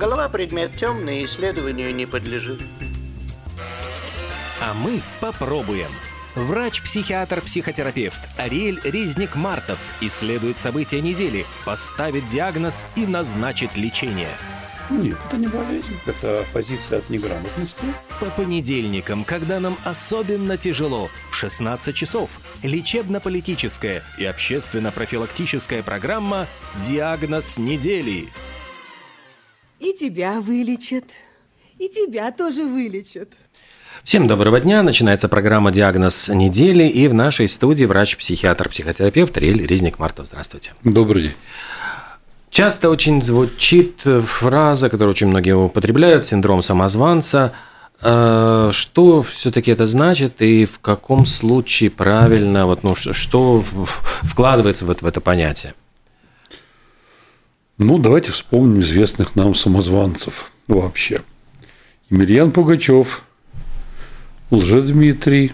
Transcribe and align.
Голова 0.00 0.30
предмет 0.30 0.74
темный, 0.76 1.26
исследованию 1.26 1.94
не 1.94 2.06
подлежит. 2.06 2.62
А 4.58 4.72
мы 4.72 5.02
попробуем. 5.20 5.90
Врач-психиатр-психотерапевт 6.36 8.18
Ариэль 8.38 8.80
Резник-Мартов 8.82 9.78
исследует 10.00 10.58
события 10.58 11.02
недели, 11.02 11.44
поставит 11.66 12.26
диагноз 12.28 12.86
и 12.96 13.06
назначит 13.06 13.76
лечение. 13.76 14.30
Нет, 14.88 15.18
это 15.26 15.36
не 15.36 15.48
болезнь, 15.48 15.98
это 16.06 16.46
позиция 16.50 17.00
от 17.00 17.10
неграмотности. 17.10 17.84
По 18.20 18.26
понедельникам, 18.30 19.22
когда 19.24 19.60
нам 19.60 19.76
особенно 19.84 20.56
тяжело, 20.56 21.10
в 21.30 21.36
16 21.36 21.94
часов 21.94 22.30
лечебно-политическая 22.62 24.02
и 24.16 24.24
общественно-профилактическая 24.24 25.82
программа 25.82 26.46
«Диагноз 26.88 27.58
недели». 27.58 28.30
И 29.80 29.94
тебя 29.94 30.42
вылечат, 30.42 31.04
и 31.78 31.88
тебя 31.88 32.30
тоже 32.32 32.64
вылечат. 32.64 33.30
Всем 34.04 34.28
доброго 34.28 34.60
дня. 34.60 34.82
Начинается 34.82 35.26
программа 35.26 35.70
«Диагноз 35.70 36.28
недели». 36.28 36.84
И 36.84 37.08
в 37.08 37.14
нашей 37.14 37.48
студии 37.48 37.86
врач-психиатр-психотерапевт 37.86 39.38
Рель 39.38 39.66
Резник 39.66 39.98
Мартов. 39.98 40.26
Здравствуйте. 40.26 40.72
Добрый 40.84 41.22
день. 41.22 41.32
Часто 42.50 42.90
очень 42.90 43.22
звучит 43.22 44.02
фраза, 44.02 44.90
которую 44.90 45.14
очень 45.14 45.28
многие 45.28 45.56
употребляют, 45.56 46.26
синдром 46.26 46.60
самозванца. 46.60 47.54
Э, 48.02 48.68
что 48.72 49.22
все-таки 49.22 49.70
это 49.70 49.86
значит 49.86 50.42
и 50.42 50.66
в 50.66 50.78
каком 50.80 51.24
случае 51.24 51.88
правильно, 51.88 52.66
вот, 52.66 52.82
ну, 52.82 52.94
что 52.94 53.64
вкладывается 54.22 54.84
в 54.84 54.90
это, 54.90 55.06
в 55.06 55.08
это 55.08 55.22
понятие? 55.22 55.74
Ну, 57.82 57.96
давайте 57.96 58.30
вспомним 58.30 58.82
известных 58.82 59.36
нам 59.36 59.54
самозванцев 59.54 60.52
вообще. 60.68 61.22
Емельян 62.10 62.52
Пугачев– 62.52 63.24
Лжедмитрий, 64.50 65.52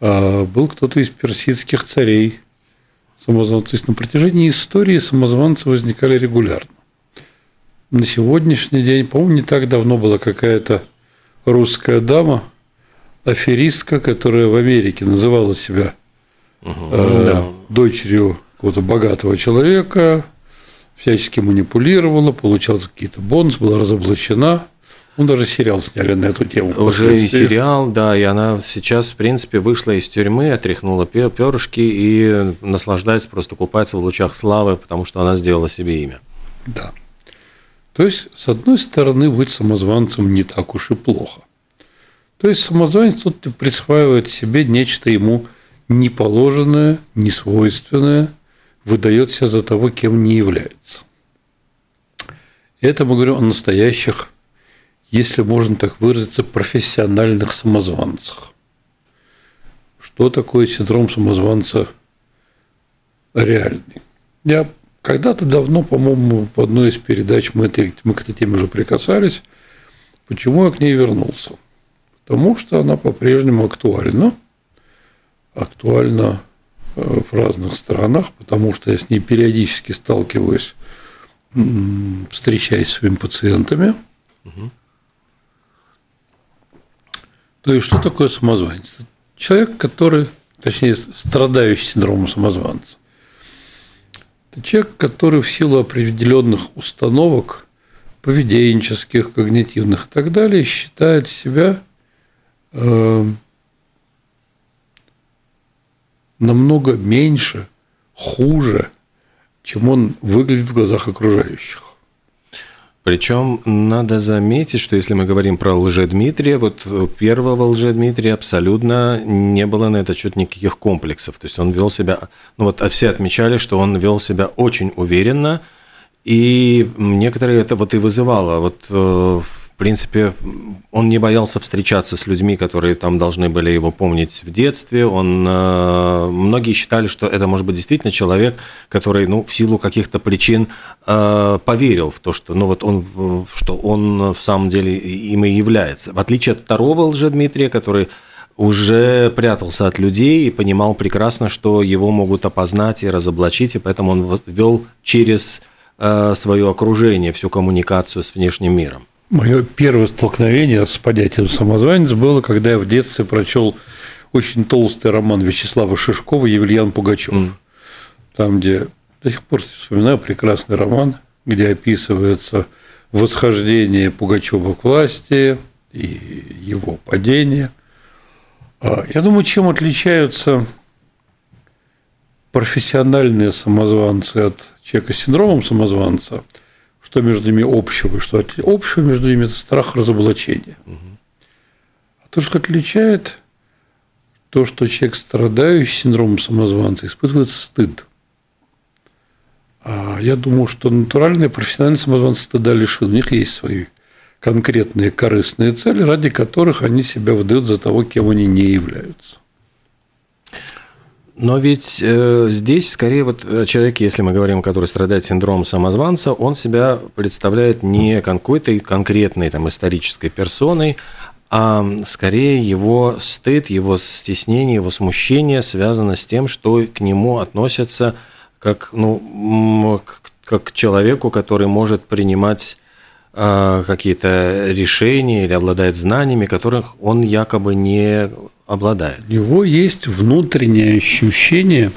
а 0.00 0.44
был 0.44 0.66
кто-то 0.66 0.98
из 0.98 1.10
персидских 1.10 1.84
царей 1.84 2.40
самозванцев. 3.24 3.70
То 3.70 3.76
есть 3.76 3.86
на 3.86 3.94
протяжении 3.94 4.50
истории 4.50 4.98
самозванцы 4.98 5.68
возникали 5.68 6.18
регулярно. 6.18 6.74
На 7.92 8.04
сегодняшний 8.04 8.82
день, 8.82 9.06
по-моему, 9.06 9.34
не 9.34 9.42
так 9.42 9.68
давно 9.68 9.96
была 9.96 10.18
какая-то 10.18 10.82
русская 11.44 12.00
дама, 12.00 12.42
аферистка, 13.24 14.00
которая 14.00 14.48
в 14.48 14.56
Америке 14.56 15.04
называла 15.04 15.54
себя 15.54 15.94
угу, 16.62 16.88
э, 16.90 17.24
да. 17.26 17.48
дочерью 17.68 18.40
какого-то 18.56 18.80
богатого 18.80 19.36
человека, 19.36 20.24
всячески 21.02 21.40
манипулировала, 21.40 22.30
получала 22.30 22.78
какие-то 22.78 23.20
бонусы, 23.20 23.58
была 23.58 23.76
разоблачена. 23.76 24.68
Ну, 25.16 25.24
даже 25.24 25.46
сериал 25.46 25.82
сняли 25.82 26.14
на 26.14 26.26
эту 26.26 26.44
тему. 26.44 26.72
Уже 26.76 27.18
и 27.18 27.28
сериал, 27.28 27.90
да, 27.90 28.16
и 28.16 28.22
она 28.22 28.60
сейчас, 28.62 29.10
в 29.10 29.16
принципе, 29.16 29.58
вышла 29.58 29.90
из 29.90 30.08
тюрьмы, 30.08 30.52
отряхнула 30.52 31.04
перышки 31.04 31.80
и 31.80 32.54
наслаждается, 32.60 33.28
просто 33.28 33.56
купается 33.56 33.96
в 33.96 34.00
лучах 34.00 34.34
славы, 34.34 34.76
потому 34.76 35.04
что 35.04 35.20
она 35.20 35.34
сделала 35.34 35.68
себе 35.68 36.02
имя. 36.04 36.20
Да. 36.66 36.92
То 37.94 38.04
есть, 38.04 38.28
с 38.34 38.48
одной 38.48 38.78
стороны, 38.78 39.28
быть 39.28 39.50
самозванцем 39.50 40.32
не 40.32 40.44
так 40.44 40.74
уж 40.74 40.92
и 40.92 40.94
плохо. 40.94 41.40
То 42.40 42.48
есть, 42.48 42.62
самозванец 42.62 43.22
тут 43.22 43.40
присваивает 43.56 44.28
себе 44.28 44.64
нечто 44.64 45.10
ему 45.10 45.46
неположенное, 45.88 47.00
несвойственное, 47.16 48.32
выдает 48.84 49.32
себя 49.32 49.48
за 49.48 49.62
того, 49.62 49.90
кем 49.90 50.22
не 50.22 50.34
является. 50.34 51.04
Это 52.80 53.04
мы 53.04 53.14
говорим 53.14 53.36
о 53.36 53.40
настоящих 53.40 54.32
если 55.12 55.42
можно 55.42 55.76
так 55.76 56.00
выразиться, 56.00 56.42
профессиональных 56.42 57.52
самозванцах. 57.52 58.52
Что 60.00 60.30
такое 60.30 60.66
синдром 60.66 61.08
самозванца 61.08 61.86
реальный? 63.34 64.00
Я 64.44 64.68
когда-то 65.02 65.44
давно, 65.44 65.82
по-моему, 65.82 66.48
в 66.56 66.60
одной 66.60 66.88
из 66.88 66.96
передач 66.96 67.52
мы, 67.52 67.66
этой, 67.66 67.94
мы 68.04 68.14
к 68.14 68.22
этой 68.22 68.32
теме 68.34 68.54
уже 68.54 68.66
прикасались. 68.66 69.42
Почему 70.26 70.64
я 70.64 70.70
к 70.70 70.80
ней 70.80 70.94
вернулся? 70.94 71.56
Потому 72.24 72.56
что 72.56 72.80
она 72.80 72.96
по-прежнему 72.96 73.66
актуальна. 73.66 74.34
Актуальна 75.54 76.40
в 76.94 77.32
разных 77.32 77.74
странах, 77.76 78.32
потому 78.32 78.74
что 78.74 78.90
я 78.90 78.98
с 78.98 79.08
ней 79.10 79.20
периодически 79.20 79.92
сталкиваюсь, 79.92 80.74
встречаясь 82.30 82.88
с 82.88 82.92
своими 82.92 83.16
пациентами. 83.16 83.94
Угу. 84.44 84.70
То 87.62 87.74
есть, 87.74 87.86
что 87.86 87.98
такое 87.98 88.28
самозванец? 88.28 88.94
Человек, 89.36 89.76
который, 89.76 90.26
точнее, 90.60 90.96
страдающий 90.96 91.86
синдромом 91.86 92.28
самозванца. 92.28 92.96
Это 94.50 94.62
человек, 94.62 94.96
который 94.96 95.40
в 95.40 95.50
силу 95.50 95.78
определенных 95.78 96.76
установок, 96.76 97.66
поведенческих, 98.20 99.32
когнитивных 99.32 100.06
и 100.06 100.08
так 100.08 100.32
далее, 100.32 100.64
считает 100.64 101.28
себя 101.28 101.80
э, 102.72 103.32
намного 106.42 106.92
меньше, 106.92 107.68
хуже, 108.14 108.90
чем 109.62 109.88
он 109.88 110.14
выглядит 110.20 110.68
в 110.68 110.74
глазах 110.74 111.08
окружающих. 111.08 111.82
Причем 113.04 113.60
надо 113.64 114.20
заметить, 114.20 114.78
что 114.78 114.94
если 114.94 115.14
мы 115.14 115.24
говорим 115.24 115.56
про 115.56 115.74
лжедмитрия, 115.74 116.58
вот 116.58 116.86
первого 117.18 117.64
лжедмитрия 117.64 118.34
абсолютно 118.34 119.20
не 119.24 119.66
было 119.66 119.88
на 119.88 119.96
этот 119.96 120.16
счет 120.16 120.36
никаких 120.36 120.78
комплексов. 120.78 121.38
То 121.38 121.46
есть 121.46 121.58
он 121.58 121.70
вел 121.70 121.90
себя, 121.90 122.28
ну 122.58 122.66
вот 122.66 122.80
все 122.92 123.10
отмечали, 123.10 123.56
что 123.56 123.78
он 123.78 123.96
вел 123.96 124.20
себя 124.20 124.46
очень 124.46 124.92
уверенно, 124.94 125.60
и 126.24 126.88
некоторые 126.96 127.60
это 127.60 127.74
вот 127.74 127.94
и 127.94 127.98
вызывало. 127.98 128.60
Вот 128.60 128.84
э, 128.88 129.40
принципе, 129.82 130.32
он 130.92 131.08
не 131.08 131.18
боялся 131.18 131.58
встречаться 131.58 132.16
с 132.16 132.28
людьми, 132.28 132.56
которые 132.56 132.94
там 132.94 133.18
должны 133.18 133.48
были 133.48 133.70
его 133.70 133.90
помнить 133.90 134.44
в 134.44 134.52
детстве. 134.52 135.04
Он, 135.04 135.44
э, 135.44 136.28
многие 136.30 136.72
считали, 136.72 137.08
что 137.08 137.26
это 137.26 137.48
может 137.48 137.66
быть 137.66 137.74
действительно 137.74 138.12
человек, 138.12 138.54
который, 138.88 139.26
ну, 139.26 139.42
в 139.42 139.52
силу 139.52 139.78
каких-то 139.78 140.20
причин 140.20 140.68
э, 141.04 141.58
поверил 141.64 142.12
в 142.12 142.20
то, 142.20 142.32
что, 142.32 142.54
ну, 142.54 142.66
вот 142.66 142.84
он, 142.84 143.46
что 143.52 143.76
он 143.76 144.34
в 144.34 144.40
самом 144.40 144.68
деле 144.68 144.96
им 144.96 145.44
и 145.44 145.50
является. 145.50 146.12
В 146.12 146.20
отличие 146.20 146.52
от 146.52 146.60
второго 146.60 147.02
лжедмитрия, 147.06 147.68
который 147.68 148.06
уже 148.56 149.30
прятался 149.30 149.88
от 149.88 149.98
людей 149.98 150.46
и 150.46 150.50
понимал 150.52 150.94
прекрасно, 150.94 151.48
что 151.48 151.82
его 151.82 152.12
могут 152.12 152.46
опознать 152.46 153.02
и 153.02 153.10
разоблачить, 153.10 153.74
и 153.74 153.80
поэтому 153.80 154.12
он 154.12 154.38
вел 154.46 154.84
через 155.02 155.60
э, 155.98 156.34
свое 156.36 156.70
окружение 156.70 157.32
всю 157.32 157.48
коммуникацию 157.48 158.22
с 158.22 158.36
внешним 158.36 158.74
миром. 158.76 159.08
Мое 159.32 159.62
первое 159.62 160.08
столкновение 160.08 160.84
с 160.84 160.98
понятием 160.98 161.48
самозванец 161.48 162.12
было, 162.12 162.42
когда 162.42 162.72
я 162.72 162.78
в 162.78 162.86
детстве 162.86 163.24
прочел 163.24 163.74
очень 164.32 164.62
толстый 164.62 165.10
роман 165.10 165.40
Вячеслава 165.40 165.96
Шишкова 165.96 166.44
«Евельян 166.44 166.92
Пугачев». 166.92 167.32
Mm. 167.32 167.50
Там, 168.36 168.60
где 168.60 168.88
до 169.22 169.30
сих 169.30 169.42
пор 169.42 169.62
вспоминаю 169.62 170.18
прекрасный 170.18 170.76
роман, 170.76 171.16
где 171.46 171.68
описывается 171.68 172.66
восхождение 173.10 174.10
Пугачева 174.10 174.74
к 174.74 174.84
власти 174.84 175.56
и 175.92 176.44
его 176.60 176.98
падение. 177.02 177.70
А, 178.82 179.06
я 179.14 179.22
думаю, 179.22 179.44
чем 179.44 179.66
отличаются 179.66 180.66
профессиональные 182.50 183.50
самозванцы 183.52 184.36
от 184.36 184.72
человека 184.82 185.14
с 185.14 185.20
синдромом 185.20 185.62
самозванца– 185.62 186.44
что 187.12 187.20
между 187.20 187.50
ними 187.50 187.62
общего, 187.62 188.20
что 188.20 188.42
общего 188.64 189.02
между 189.02 189.28
ними– 189.28 189.44
это 189.44 189.52
страх 189.52 189.96
разоблачения. 189.96 190.78
А 190.86 192.28
то, 192.30 192.40
что 192.40 192.56
отличает 192.56 193.36
то, 194.48 194.64
что 194.64 194.86
человек, 194.86 195.16
страдающий 195.16 196.04
синдромом 196.04 196.38
самозванца, 196.38 197.04
испытывает 197.06 197.50
стыд. 197.50 198.06
А 199.82 200.18
я 200.22 200.36
думаю, 200.36 200.66
что 200.66 200.88
натуральные 200.88 201.50
профессиональные 201.50 201.98
самозванцы 201.98 202.44
стыда 202.44 202.72
лишены. 202.72 203.10
У 203.10 203.14
них 203.16 203.30
есть 203.30 203.56
свои 203.56 203.86
конкретные 204.40 205.10
корыстные 205.10 205.72
цели, 205.72 206.02
ради 206.02 206.30
которых 206.30 206.80
они 206.80 207.02
себя 207.02 207.34
выдают 207.34 207.66
за 207.66 207.76
того, 207.76 208.04
кем 208.04 208.30
они 208.30 208.46
не 208.46 208.62
являются. 208.62 209.36
Но 211.34 211.58
ведь 211.58 211.98
э, 212.02 212.48
здесь 212.50 212.90
скорее 212.90 213.24
вот 213.24 213.42
человек, 213.66 214.00
если 214.00 214.22
мы 214.22 214.32
говорим, 214.32 214.60
который 214.60 214.84
страдает 214.84 215.24
синдромом 215.24 215.64
самозванца, 215.64 216.32
он 216.32 216.54
себя 216.54 216.98
представляет 217.14 217.82
не 217.82 218.20
какой-то 218.20 218.78
конкретной 218.80 219.48
там 219.48 219.66
исторической 219.68 220.28
персоной, 220.28 220.98
а 221.54 221.84
скорее 222.06 222.60
его 222.60 223.16
стыд, 223.18 223.68
его 223.68 223.98
стеснение, 223.98 224.76
его 224.76 224.90
смущение 224.90 225.60
связано 225.60 226.16
с 226.16 226.24
тем, 226.24 226.48
что 226.48 226.82
к 226.86 227.00
нему 227.00 227.40
относятся 227.40 228.14
как 228.58 228.88
ну, 228.92 230.00
как 230.44 230.64
к 230.64 230.72
человеку, 230.72 231.30
который 231.30 231.66
может 231.66 232.04
принимать 232.04 232.78
э, 233.34 233.84
какие-то 233.86 234.70
решения 234.70 235.44
или 235.44 235.52
обладает 235.52 235.96
знаниями, 235.96 236.46
которых 236.46 236.94
он 237.02 237.20
якобы 237.20 237.74
не 237.74 238.30
обладает. 238.72 239.20
У 239.28 239.32
него 239.32 239.64
есть 239.64 240.06
внутреннее 240.06 240.96
ощущение 240.96 241.92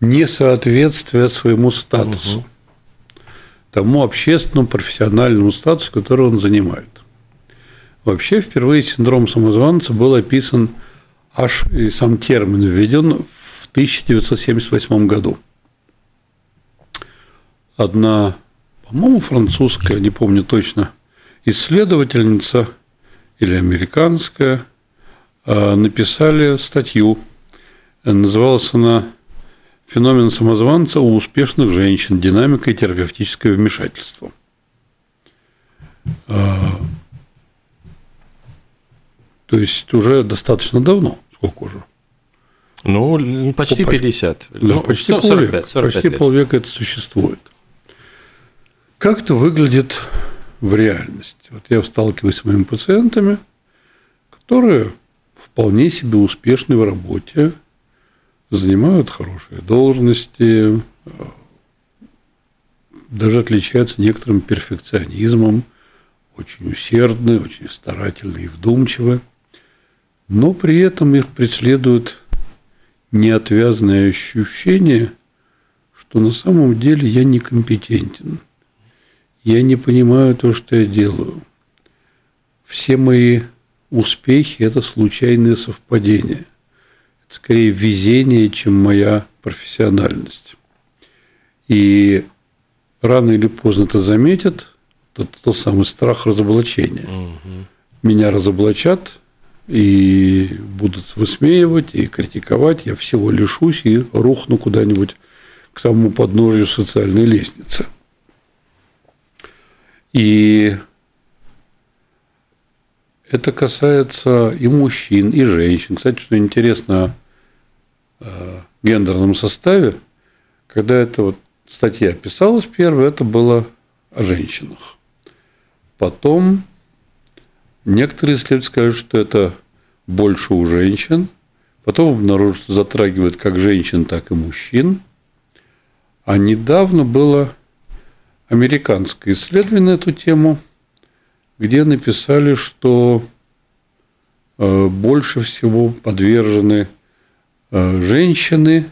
несоответствия 0.00 1.30
своему 1.30 1.70
статусу, 1.70 2.38
угу. 2.40 2.46
тому 3.70 4.02
общественному, 4.02 4.68
профессиональному 4.68 5.52
статусу, 5.52 5.90
который 5.90 6.26
он 6.26 6.38
занимает. 6.38 6.88
Вообще, 8.04 8.42
впервые 8.42 8.82
синдром 8.82 9.26
самозванца 9.26 9.94
был 9.94 10.14
описан 10.14 10.68
аж 11.34 11.64
и 11.72 11.88
сам 11.88 12.18
термин 12.18 12.60
введен 12.60 13.24
в 13.34 13.68
1978 13.70 15.06
году. 15.06 15.38
Одна, 17.78 18.36
по-моему, 18.86 19.20
французская, 19.20 19.98
не 19.98 20.10
помню 20.10 20.44
точно, 20.44 20.90
исследовательница 21.46 22.68
или 23.38 23.54
американская 23.54 24.66
написали 25.46 26.56
статью. 26.56 27.18
Называлась 28.04 28.72
она 28.74 29.06
«Феномен 29.86 30.30
самозванца 30.30 31.00
у 31.00 31.14
успешных 31.14 31.72
женщин. 31.72 32.20
Динамика 32.20 32.70
и 32.70 32.74
терапевтическое 32.74 33.52
вмешательство». 33.52 34.32
А, 36.26 36.80
то 39.46 39.58
есть 39.58 39.92
уже 39.92 40.24
достаточно 40.24 40.80
давно, 40.80 41.18
сколько 41.34 41.64
уже? 41.64 41.84
Ну, 42.84 43.52
почти 43.52 43.84
50. 43.84 44.46
Да, 44.50 44.58
ну, 44.60 44.80
почти 44.80 45.12
45, 45.12 45.28
полвека. 45.28 45.68
45 45.68 45.92
почти 45.94 46.08
лет. 46.08 46.18
полвека 46.18 46.56
это 46.56 46.68
существует. 46.68 47.38
Как 48.98 49.22
это 49.22 49.34
выглядит 49.34 50.02
в 50.60 50.74
реальности? 50.74 51.36
Вот 51.50 51.64
я 51.68 51.82
сталкиваюсь 51.82 52.36
с 52.36 52.44
моими 52.44 52.64
пациентами, 52.64 53.38
которые 54.30 54.92
вполне 55.52 55.90
себе 55.90 56.18
успешны 56.18 56.76
в 56.76 56.84
работе, 56.84 57.52
занимают 58.50 59.10
хорошие 59.10 59.60
должности, 59.60 60.82
даже 63.08 63.40
отличаются 63.40 64.00
некоторым 64.00 64.40
перфекционизмом, 64.40 65.64
очень 66.36 66.70
усердны, 66.70 67.38
очень 67.38 67.68
старательны 67.68 68.38
и 68.38 68.48
вдумчивы– 68.48 69.20
но 70.32 70.54
при 70.54 70.78
этом 70.78 71.14
их 71.14 71.28
преследует 71.28 72.16
неотвязное 73.10 74.08
ощущение, 74.08 75.12
что 75.94 76.20
на 76.20 76.32
самом 76.32 76.80
деле 76.80 77.06
я 77.06 77.22
некомпетентен. 77.22 78.38
Я 79.44 79.60
не 79.60 79.76
понимаю 79.76 80.34
то, 80.34 80.54
что 80.54 80.76
я 80.76 80.86
делаю. 80.86 81.42
Все 82.64 82.96
мои 82.96 83.42
успехи– 83.92 84.56
это 84.62 84.82
случайные 84.82 85.54
совпадения. 85.54 86.46
Это 87.26 87.34
скорее 87.36 87.70
везение, 87.70 88.48
чем 88.50 88.74
моя 88.74 89.26
профессиональность. 89.42 90.56
И 91.68 92.24
рано 93.00 93.30
или 93.30 93.46
поздно 93.46 93.84
это 93.84 94.00
заметят, 94.00 94.74
это 95.14 95.28
тот 95.42 95.56
самый 95.56 95.84
страх 95.84 96.26
разоблачения. 96.26 97.06
Угу. 97.06 97.66
Меня 98.02 98.30
разоблачат, 98.30 99.18
и 99.68 100.56
будут 100.60 101.16
высмеивать 101.16 101.94
и 101.94 102.06
критиковать, 102.06 102.86
я 102.86 102.96
всего 102.96 103.30
лишусь 103.30 103.82
и 103.84 104.04
рухну 104.12 104.58
куда-нибудь 104.58 105.16
к 105.72 105.80
самому 105.80 106.10
подножию 106.10 106.66
социальной 106.66 107.24
лестницы. 107.24 107.86
И 110.12 110.76
это 113.30 113.52
касается 113.52 114.50
и 114.50 114.68
мужчин, 114.68 115.30
и 115.30 115.44
женщин. 115.44 115.96
Кстати, 115.96 116.20
что 116.20 116.36
интересно 116.36 117.14
э, 118.20 118.60
гендерном 118.82 119.34
составе, 119.34 119.94
когда 120.66 120.96
эта 120.96 121.22
вот 121.22 121.36
статья 121.68 122.12
писалась 122.12 122.66
первая, 122.66 123.08
это 123.08 123.24
было 123.24 123.66
о 124.10 124.22
женщинах. 124.22 124.96
Потом 125.98 126.64
Некоторые 127.84 128.36
исследователи 128.36 128.66
скажут, 128.66 128.96
что 128.96 129.18
это 129.18 129.54
больше 130.06 130.54
у 130.54 130.64
женщин. 130.66 131.28
Потом 131.84 132.14
обнаружат, 132.14 132.62
что 132.62 132.74
затрагивает 132.74 133.36
как 133.36 133.58
женщин, 133.58 134.04
так 134.04 134.30
и 134.30 134.34
мужчин. 134.34 135.00
А 136.24 136.38
недавно 136.38 137.04
было 137.04 137.52
американское 138.48 139.34
исследование 139.34 139.80
на 139.80 139.90
эту 139.90 140.12
тему, 140.12 140.58
где 141.62 141.84
написали, 141.84 142.54
что 142.54 143.22
э, 144.58 144.86
больше 144.88 145.42
всего 145.42 145.90
подвержены 145.90 146.88
э, 147.70 148.02
женщины 148.02 148.86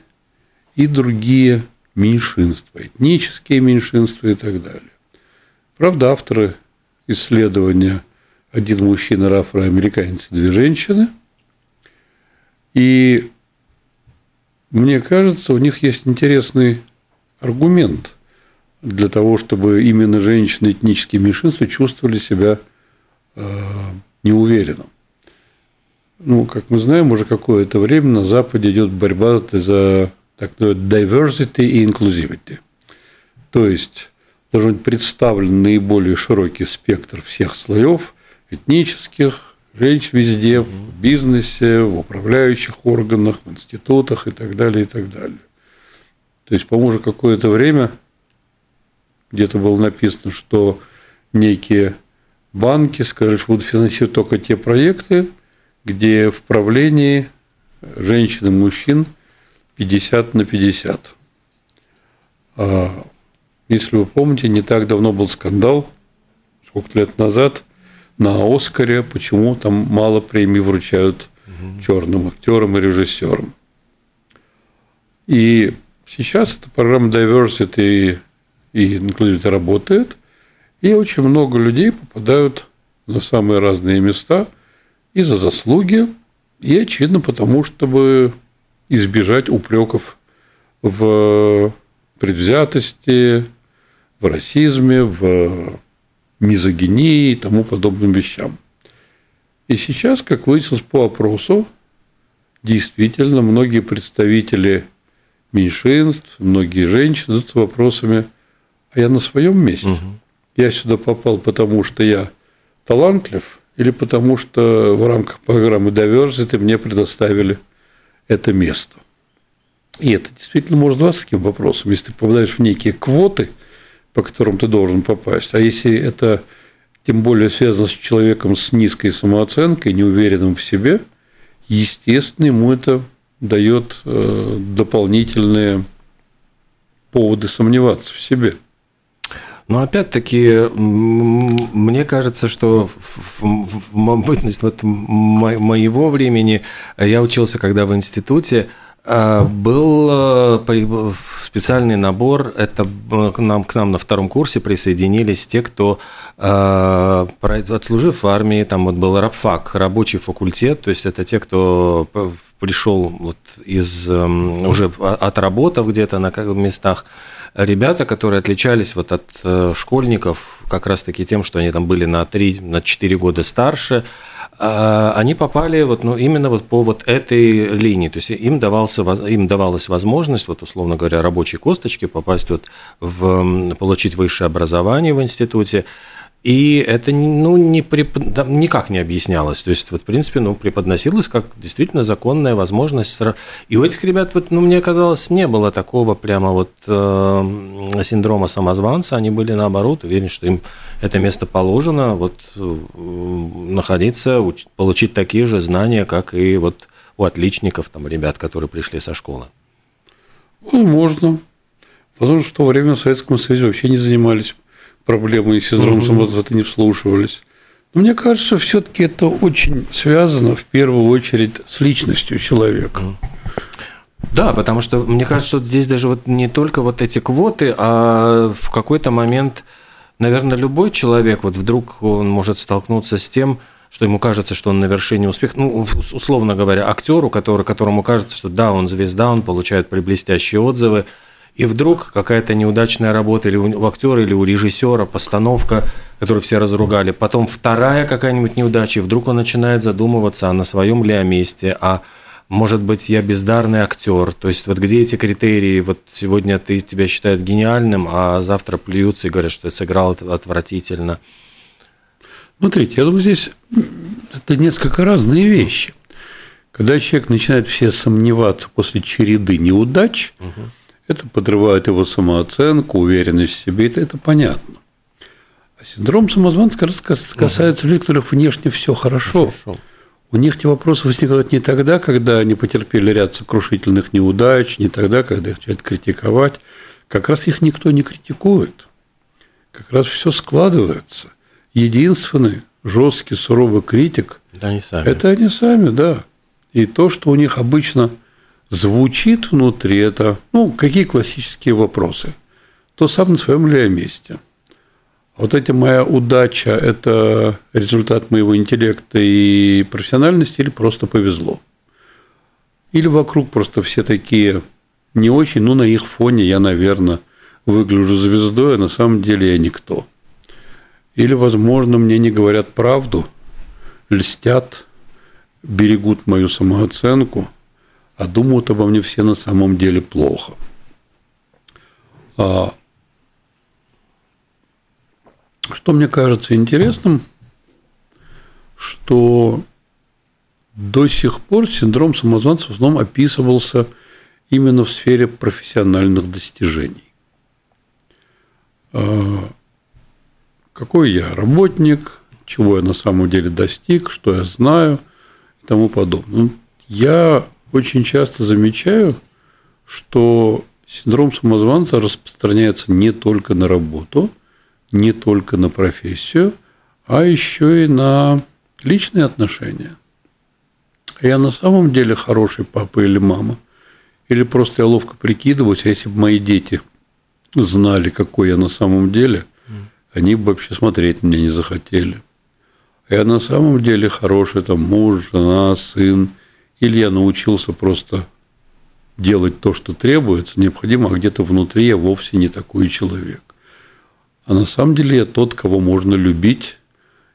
и 0.76 0.86
другие 0.86 1.64
меньшинства, 1.96 2.78
этнические 2.78 3.58
меньшинства 3.58 4.28
и 4.28 4.34
так 4.34 4.62
далее. 4.62 4.92
Правда, 5.78 6.12
авторы 6.12 6.54
исследования– 7.08 8.04
один 8.52 8.84
мужчина, 8.84 9.36
афроамериканец, 9.40 10.28
две 10.30 10.52
женщины. 10.52 11.08
И 12.72 13.32
мне 14.70 15.00
кажется, 15.00 15.54
у 15.54 15.58
них 15.58 15.82
есть 15.82 16.06
интересный 16.06 16.80
аргумент 17.40 18.14
для 18.82 19.08
того, 19.08 19.36
чтобы 19.36 19.84
именно 19.84 20.20
женщины 20.20 20.70
этнические 20.70 21.20
меньшинства 21.20 21.66
чувствовали 21.66 22.18
себя 22.18 22.58
э, 23.36 23.60
неуверенно. 24.22 24.86
Ну, 26.18 26.44
как 26.44 26.68
мы 26.68 26.78
знаем, 26.78 27.12
уже 27.12 27.24
какое-то 27.24 27.78
время 27.78 28.08
на 28.08 28.24
Западе 28.24 28.70
идет 28.70 28.90
борьба 28.90 29.40
за 29.52 30.12
так 30.36 30.58
называемый 30.58 30.88
diversity 30.88 31.64
и 31.64 31.84
inclusivity. 31.84 32.58
То 33.50 33.66
есть 33.66 34.10
должен 34.52 34.74
быть 34.74 34.82
представлен 34.82 35.62
наиболее 35.62 36.16
широкий 36.16 36.64
спектр 36.64 37.22
всех 37.22 37.54
слоев– 37.54 38.14
этнических, 38.50 39.54
женщин 39.74 40.18
везде, 40.18 40.60
в 40.60 41.00
бизнесе, 41.00 41.80
в 41.80 41.98
управляющих 41.98 42.84
органах, 42.84 43.38
в 43.44 43.50
институтах 43.50 44.26
и 44.26 44.30
так 44.30 44.56
далее, 44.56 44.82
и 44.82 44.86
так 44.86 45.10
далее. 45.10 45.38
То 46.44 46.54
есть, 46.54 46.66
по-моему, 46.66 46.90
уже 46.90 46.98
какое-то 46.98 47.48
время 47.48 47.90
где-то 49.32 49.58
было 49.58 49.76
написано, 49.80 50.32
что 50.32 50.80
некие 51.32 51.94
банки 52.52 53.02
сказали, 53.02 53.36
что 53.36 53.46
будут 53.48 53.64
финансировать 53.64 54.14
только 54.14 54.38
те 54.38 54.56
проекты, 54.56 55.28
где 55.84 56.30
в 56.30 56.42
правлении 56.42 57.28
женщин 57.96 58.48
и 58.48 58.50
мужчин 58.50 59.06
50 59.76 60.34
на 60.34 60.44
50. 60.44 61.14
А, 62.56 63.06
если 63.68 63.96
вы 63.96 64.06
помните, 64.06 64.48
не 64.48 64.62
так 64.62 64.86
давно 64.86 65.12
был 65.12 65.28
скандал, 65.28 65.88
сколько 66.66 66.98
лет 66.98 67.18
назад, 67.18 67.64
на 68.18 68.54
Оскаре, 68.54 69.02
почему 69.02 69.54
там 69.54 69.72
мало 69.72 70.20
премий 70.20 70.60
вручают 70.60 71.30
угу. 71.46 71.80
черным 71.80 72.28
актерам 72.28 72.76
и 72.76 72.80
режиссерам. 72.80 73.54
И 75.26 75.72
сейчас 76.06 76.56
эта 76.56 76.68
программа 76.68 77.08
Diversity 77.08 78.18
и 78.72 78.96
Inclusivity 78.96 79.48
работает, 79.48 80.16
и 80.80 80.92
очень 80.92 81.22
много 81.22 81.58
людей 81.58 81.92
попадают 81.92 82.66
на 83.06 83.20
самые 83.20 83.60
разные 83.60 84.00
места 84.00 84.48
и 85.14 85.22
за 85.22 85.36
заслуги, 85.36 86.06
и, 86.60 86.78
очевидно, 86.78 87.20
потому, 87.20 87.64
чтобы 87.64 88.32
избежать 88.88 89.48
упреков 89.48 90.18
в 90.82 91.72
предвзятости, 92.18 93.44
в 94.20 94.26
расизме, 94.26 95.02
в 95.02 95.78
мизогинии 96.38 97.32
и 97.32 97.36
тому 97.36 97.64
подобным 97.64 98.12
вещам. 98.12 98.58
И 99.68 99.76
сейчас, 99.76 100.22
как 100.22 100.46
выяснилось 100.46 100.82
по 100.82 101.04
опросу, 101.04 101.66
действительно 102.62 103.40
многие 103.40 103.80
представители 103.80 104.84
меньшинств, 105.52 106.36
многие 106.38 106.86
женщины 106.86 107.36
задают 107.36 107.54
вопросами, 107.54 108.24
а 108.92 109.00
я 109.00 109.08
на 109.08 109.18
своем 109.18 109.58
месте? 109.58 109.88
Угу. 109.88 109.98
Я 110.56 110.70
сюда 110.70 110.96
попал, 110.96 111.38
потому 111.38 111.82
что 111.84 112.02
я 112.02 112.30
талантлив, 112.84 113.60
или 113.76 113.90
потому 113.90 114.36
что 114.36 114.94
в 114.96 115.06
рамках 115.06 115.40
программы 115.40 115.90
Diversity 115.90 116.58
мне 116.58 116.78
предоставили 116.78 117.58
это 118.28 118.52
место. 118.52 118.96
И 119.98 120.12
это 120.12 120.30
действительно 120.36 120.78
может 120.78 121.00
быть 121.00 121.20
таким 121.20 121.40
вопросом. 121.40 121.90
Если 121.90 122.06
ты 122.06 122.12
попадаешь 122.12 122.54
в 122.54 122.58
некие 122.58 122.92
квоты– 122.92 123.50
по 124.12 124.22
которым 124.22 124.58
ты 124.58 124.66
должен 124.66 125.02
попасть. 125.02 125.54
А 125.54 125.60
если 125.60 125.94
это 125.94 126.42
тем 127.04 127.22
более 127.22 127.50
связано 127.50 127.86
с 127.86 127.90
человеком 127.90 128.56
с 128.56 128.72
низкой 128.72 129.10
самооценкой, 129.10 129.92
неуверенным 129.92 130.54
в 130.54 130.62
себе, 130.62 131.00
естественно, 131.68 132.46
ему 132.46 132.72
это 132.72 133.02
дает 133.40 134.00
э, 134.04 134.58
дополнительные 134.76 135.84
поводы 137.10 137.48
сомневаться 137.48 138.12
в 138.12 138.20
себе. 138.20 138.56
Но 139.70 139.82
опять-таки, 139.82 140.68
мне 140.76 142.04
кажется, 142.04 142.48
что 142.48 142.88
в, 142.88 143.40
в- 143.40 143.82
в 143.92 144.16
бытность 144.16 144.62
вот 144.64 144.82
мо- 144.82 145.60
моего 145.60 146.10
времени 146.10 146.62
я 146.98 147.22
учился, 147.22 147.60
когда 147.60 147.86
в 147.86 147.94
институте, 147.94 148.66
а, 149.04 149.44
был 149.44 150.08
э, 150.10 150.58
при- 150.66 150.88
специальный 151.40 151.94
набор. 151.96 152.52
Это 152.56 152.84
э, 153.12 153.30
к 153.32 153.38
нам, 153.38 153.62
к 153.62 153.76
нам 153.76 153.92
на 153.92 153.98
втором 153.98 154.28
курсе 154.28 154.58
присоединились 154.58 155.46
те, 155.46 155.62
кто, 155.62 156.00
э, 156.36 157.26
отслужив 157.70 158.24
в 158.24 158.26
армии, 158.26 158.64
там 158.64 158.86
вот 158.86 158.96
был 158.96 159.20
рабфак, 159.20 159.76
рабочий 159.76 160.18
факультет, 160.18 160.80
то 160.80 160.90
есть 160.90 161.06
это 161.06 161.24
те, 161.24 161.38
кто 161.38 162.08
пришел 162.58 163.14
вот 163.20 163.36
из 163.64 164.10
эм, 164.10 164.66
уже 164.66 164.90
отработав 165.00 165.86
где-то 165.88 166.18
на 166.18 166.30
местах, 166.58 167.04
ребята, 167.54 168.04
которые 168.04 168.38
отличались 168.38 168.94
вот 168.94 169.12
от 169.12 169.24
э, 169.44 169.72
школьников 169.76 170.62
как 170.68 170.86
раз-таки 170.86 171.24
тем, 171.24 171.42
что 171.42 171.58
они 171.58 171.70
там 171.70 171.86
были 171.86 172.04
на 172.04 172.24
3, 172.24 172.60
на 172.60 172.80
4 172.80 173.16
года 173.16 173.42
старше, 173.42 174.04
они 174.60 175.34
попали 175.34 175.82
вот, 175.82 176.04
ну, 176.04 176.16
именно 176.16 176.50
вот 176.50 176.64
по 176.64 176.82
вот 176.82 177.04
этой 177.06 177.68
линии. 177.76 178.08
То 178.08 178.18
есть 178.18 178.30
им, 178.30 178.58
давался, 178.58 179.02
им 179.02 179.46
давалась 179.46 179.88
возможность, 179.88 180.48
вот, 180.48 180.62
условно 180.62 180.96
говоря, 180.96 181.22
рабочей 181.22 181.56
косточки 181.56 182.04
попасть 182.04 182.50
вот 182.50 182.64
в, 183.00 183.74
получить 183.74 184.16
высшее 184.16 184.46
образование 184.46 185.14
в 185.14 185.22
институте. 185.22 185.86
И 186.42 186.82
это 186.86 187.12
ну, 187.12 187.58
не 187.58 187.82
преп- 187.82 188.32
да, 188.32 188.44
никак 188.44 188.88
не 188.88 188.98
объяснялось. 188.98 189.62
То 189.62 189.70
есть, 189.70 189.90
вот, 189.90 190.00
в 190.00 190.04
принципе, 190.04 190.40
ну, 190.40 190.54
преподносилось 190.54 191.28
как 191.28 191.44
действительно 191.56 192.02
законная 192.02 192.54
возможность. 192.54 193.18
И 193.68 193.76
у 193.76 193.84
этих 193.84 194.02
ребят, 194.04 194.30
вот, 194.32 194.50
ну, 194.50 194.62
мне 194.62 194.80
казалось, 194.80 195.28
не 195.28 195.46
было 195.46 195.70
такого 195.70 196.14
прямо 196.14 196.52
вот 196.52 196.70
э, 196.86 198.02
синдрома 198.02 198.46
самозванца. 198.46 199.16
Они 199.16 199.30
были, 199.30 199.52
наоборот, 199.52 200.04
уверены, 200.04 200.30
что 200.30 200.46
им 200.46 200.62
это 201.02 201.18
место 201.18 201.44
положено, 201.44 202.14
вот, 202.14 202.34
э, 202.56 202.76
находиться, 202.94 204.40
уч- 204.50 204.66
получить 204.76 205.14
такие 205.14 205.46
же 205.46 205.60
знания, 205.60 206.04
как 206.04 206.34
и 206.34 206.56
вот 206.56 206.88
у 207.16 207.24
отличников, 207.24 207.88
там, 207.88 208.06
ребят, 208.06 208.38
которые 208.38 208.68
пришли 208.68 209.00
со 209.00 209.14
школы. 209.14 209.46
Возможно. 210.60 211.38
Потому 212.18 212.40
что 212.40 212.50
в 212.50 212.52
то 212.52 212.66
время 212.66 212.94
в 212.94 213.00
Советском 213.00 213.38
Союзе 213.38 213.66
вообще 213.66 213.88
не 213.88 213.96
занимались 213.96 214.54
проблемой 215.04 215.60
синдрома 215.60 216.04
самозванца, 216.04 216.54
не 216.54 216.62
вслушивались. 216.62 217.42
Но 217.94 218.02
мне 218.02 218.14
кажется, 218.14 218.58
все-таки 218.58 219.04
это 219.04 219.26
очень 219.26 219.86
связано 219.90 220.54
в 220.54 220.64
первую 220.64 221.06
очередь 221.06 221.60
с 221.66 221.80
личностью 221.80 222.38
человека. 222.38 223.02
Да, 224.32 224.52
потому 224.52 224.80
что 224.80 224.98
мне 224.98 225.24
кажется, 225.24 225.48
что 225.48 225.66
здесь 225.66 225.86
даже 225.86 226.06
вот 226.06 226.26
не 226.26 226.48
только 226.48 226.82
вот 226.82 227.02
эти 227.02 227.18
квоты, 227.18 227.74
а 227.76 228.52
в 228.54 228.70
какой-то 228.70 229.10
момент, 229.10 229.64
наверное, 230.18 230.56
любой 230.56 230.90
человек, 230.90 231.42
вот 231.42 231.56
вдруг 231.56 232.02
он 232.02 232.28
может 232.28 232.58
столкнуться 232.58 233.18
с 233.18 233.28
тем, 233.28 233.58
что 233.90 234.04
ему 234.04 234.18
кажется, 234.18 234.54
что 234.54 234.70
он 234.70 234.80
на 234.80 234.86
вершине 234.86 235.28
успеха. 235.28 235.54
Ну, 235.56 235.80
ус- 235.80 236.12
условно 236.12 236.54
говоря, 236.54 236.88
актеру, 236.88 237.28
который, 237.28 237.64
которому 237.64 238.02
кажется, 238.02 238.36
что 238.36 238.48
да, 238.48 238.72
он 238.72 238.88
звезда, 238.88 239.30
он 239.30 239.42
получает 239.42 239.88
блестящие 239.90 240.60
отзывы, 240.60 241.04
и 241.56 241.66
вдруг 241.66 242.12
какая-то 242.12 242.54
неудачная 242.54 243.12
работа 243.12 243.48
или 243.48 243.56
у 243.56 243.86
актера, 243.86 244.22
или 244.22 244.32
у 244.32 244.44
режиссера, 244.44 245.04
постановка, 245.04 245.84
которую 246.20 246.40
все 246.40 246.58
разругали, 246.58 247.10
потом 247.10 247.46
вторая 247.46 248.06
какая-нибудь 248.06 248.56
неудача, 248.56 249.00
и 249.00 249.02
вдруг 249.02 249.28
он 249.28 249.36
начинает 249.36 249.82
задумываться, 249.82 250.48
а 250.48 250.52
на 250.52 250.64
своем 250.64 251.04
ли 251.04 251.12
я 251.12 251.22
месте, 251.24 251.76
а 251.80 252.00
может 252.48 252.80
быть, 252.80 253.08
я 253.08 253.22
бездарный 253.22 253.78
актер. 253.80 254.32
То 254.32 254.48
есть, 254.48 254.66
вот 254.66 254.78
где 254.78 255.02
эти 255.02 255.14
критерии? 255.14 255.80
Вот 255.80 256.00
сегодня 256.10 256.58
ты 256.58 256.80
тебя 256.80 257.06
считают 257.06 257.42
гениальным, 257.42 258.08
а 258.10 258.40
завтра 258.40 258.76
плюются 258.76 259.28
и 259.28 259.30
говорят, 259.30 259.52
что 259.52 259.68
ты 259.68 259.70
сыграл 259.70 260.10
отвратительно. 260.10 261.20
Смотрите, 262.60 262.94
я 262.98 263.04
думаю, 263.04 263.22
здесь 263.22 263.50
это 264.34 264.56
несколько 264.56 265.04
разные 265.04 265.48
вещи. 265.48 265.94
Когда 266.72 267.00
человек 267.00 267.28
начинает 267.30 267.66
все 267.68 267.90
сомневаться 267.90 268.68
после 268.72 269.00
череды 269.00 269.58
неудач, 269.58 270.34
это 271.08 271.26
подрывает 271.26 271.86
его 271.88 272.04
самооценку, 272.04 272.98
уверенность 273.00 273.54
в 273.54 273.64
себе, 273.64 273.86
это, 273.86 274.00
это 274.00 274.18
понятно. 274.18 274.74
А 275.80 275.84
синдром 275.84 276.28
самозванца 276.28 276.78
как 276.78 276.88
раз 276.90 277.00
кас- 277.00 277.34
касается 277.34 277.86
людей, 277.86 277.96
у 277.96 278.00
которых 278.00 278.30
внешне 278.30 278.70
все 278.70 278.92
хорошо. 278.94 279.46
Хорошо. 279.46 279.80
У 280.30 280.36
них 280.36 280.56
эти 280.56 280.66
вопросы 280.66 281.08
возникают 281.08 281.50
не 281.50 281.58
тогда, 281.58 281.98
когда 281.98 282.38
они 282.38 282.54
потерпели 282.54 283.10
ряд 283.10 283.34
сокрушительных 283.34 284.12
неудач, 284.12 284.78
не 284.78 284.88
тогда, 284.88 285.22
когда 285.24 285.50
их 285.50 285.56
начинают 285.56 285.82
критиковать. 285.82 286.60
Как 287.08 287.28
раз 287.28 287.48
их 287.48 287.62
никто 287.62 287.90
не 287.90 288.02
критикует. 288.02 288.86
Как 289.72 289.90
раз 289.90 290.06
все 290.06 290.30
складывается. 290.30 291.28
Единственный 291.72 292.62
жесткий, 292.82 293.34
суровый 293.34 293.82
критик 293.82 294.40
Да, 294.52 294.68
они 294.68 294.80
сами. 294.80 295.06
это 295.06 295.28
они 295.28 295.48
сами, 295.48 295.90
да. 295.90 296.24
И 296.72 296.86
то, 296.86 297.08
что 297.08 297.30
у 297.30 297.34
них 297.34 297.58
обычно 297.58 298.10
звучит 298.68 299.50
внутри, 299.52 299.98
это, 299.98 300.38
ну, 300.52 300.70
какие 300.70 301.04
классические 301.04 301.74
вопросы? 301.74 302.34
То 302.94 303.08
сам 303.08 303.32
на 303.32 303.38
своем 303.38 303.66
ли 303.66 303.82
я 303.82 303.88
месте? 303.88 304.38
Вот 305.36 305.54
эта 305.54 305.72
моя 305.72 306.04
удача– 306.04 306.70
это 306.70 307.58
результат 307.72 308.30
моего 308.30 308.56
интеллекта 308.56 309.18
и 309.18 309.84
профессиональности 309.84 310.60
или 310.60 310.70
просто 310.70 311.06
повезло? 311.06 311.60
Или 312.92 313.06
вокруг 313.06 313.50
просто 313.50 313.82
все 313.82 314.02
такие 314.02 314.62
не 315.14 315.30
очень, 315.30 315.62
ну, 315.62 315.74
на 315.74 315.84
их 315.84 316.06
фоне 316.06 316.44
я, 316.44 316.58
наверное, 316.58 317.20
выгляжу 317.66 318.16
звездой, 318.16 318.74
а 318.74 318.78
на 318.78 318.88
самом 318.88 319.22
деле 319.22 319.52
я 319.52 319.58
никто. 319.58 320.06
Или, 321.14 321.34
возможно, 321.34 321.98
мне 321.98 322.18
не 322.18 322.30
говорят 322.30 322.72
правду, 322.72 323.26
льстят, 324.08 324.86
берегут 325.62 326.26
мою 326.26 326.48
самооценку, 326.48 327.48
а 328.16 328.26
думают 328.26 328.70
обо 328.70 328.86
мне 328.86 329.00
все 329.00 329.22
на 329.22 329.34
самом 329.34 329.76
деле 329.76 330.00
плохо. 330.00 330.52
А 332.36 332.74
что 335.72 335.92
мне 335.92 336.08
кажется 336.08 336.54
интересным, 336.54 337.22
что 338.76 339.62
до 340.74 341.06
сих 341.08 341.40
пор 341.40 341.68
синдром 341.68 342.14
самозванца 342.14 342.68
в 342.68 342.70
основном 342.70 342.98
описывался 342.98 343.86
именно 344.48 344.84
в 344.84 344.90
сфере 344.90 345.26
профессиональных 345.26 346.30
достижений. 346.30 347.04
Какой 350.72 351.10
я 351.10 351.34
работник, 351.34 352.20
чего 352.46 352.76
я 352.76 352.82
на 352.82 352.94
самом 352.94 353.28
деле 353.28 353.50
достиг, 353.50 354.10
что 354.10 354.34
я 354.34 354.44
знаю 354.44 354.98
и 355.62 355.66
тому 355.66 355.88
подобное. 355.88 356.50
Я 356.88 357.44
очень 357.72 358.04
часто 358.04 358.44
замечаю, 358.44 359.14
что 359.86 360.64
синдром 360.86 361.32
самозванца 361.32 362.00
распространяется 362.00 362.90
не 362.92 363.12
только 363.12 363.54
на 363.54 363.68
работу, 363.68 364.30
не 364.92 365.12
только 365.12 365.56
на 365.56 365.68
профессию, 365.68 366.52
а 367.06 367.24
еще 367.24 367.84
и 367.84 367.88
на 367.88 368.42
личные 368.82 369.24
отношения. 369.24 369.96
Я 371.20 371.38
на 371.38 371.50
самом 371.50 371.92
деле 371.92 372.14
хороший 372.14 372.64
папа 372.64 373.00
или 373.00 373.18
мама? 373.18 373.58
Или 374.28 374.42
просто 374.42 374.82
я 374.82 374.86
ловко 374.86 375.16
прикидываюсь, 375.16 375.84
а 375.84 375.88
если 375.88 376.08
бы 376.08 376.18
мои 376.18 376.38
дети 376.38 376.80
знали, 377.54 378.10
какой 378.10 378.48
я 378.48 378.56
на 378.56 378.68
самом 378.68 379.12
деле, 379.12 379.44
они 380.12 380.34
бы 380.34 380.44
вообще 380.52 380.74
смотреть 380.74 381.22
меня 381.22 381.40
не 381.40 381.50
захотели. 381.50 382.22
Я 383.08 383.24
на 383.24 383.40
самом 383.40 383.82
деле 383.82 384.08
хороший 384.08 384.62
там 384.62 384.80
муж, 384.80 385.30
жена, 385.32 385.74
сын. 385.76 386.30
Или 386.78 386.98
я 386.98 387.10
научился 387.10 387.72
просто 387.72 388.26
делать 389.18 389.60
то, 389.60 389.72
что 389.72 389.92
требуется, 389.92 390.58
необходимо, 390.58 391.10
а 391.10 391.14
где-то 391.14 391.42
внутри 391.42 391.86
я 391.86 391.96
вовсе 391.96 392.38
не 392.38 392.48
такой 392.48 392.88
человек. 392.88 393.42
А 394.46 394.54
на 394.54 394.64
самом 394.64 394.94
деле 394.94 395.18
я 395.18 395.26
тот, 395.26 395.54
кого 395.54 395.78
можно 395.78 396.14
любить, 396.14 396.78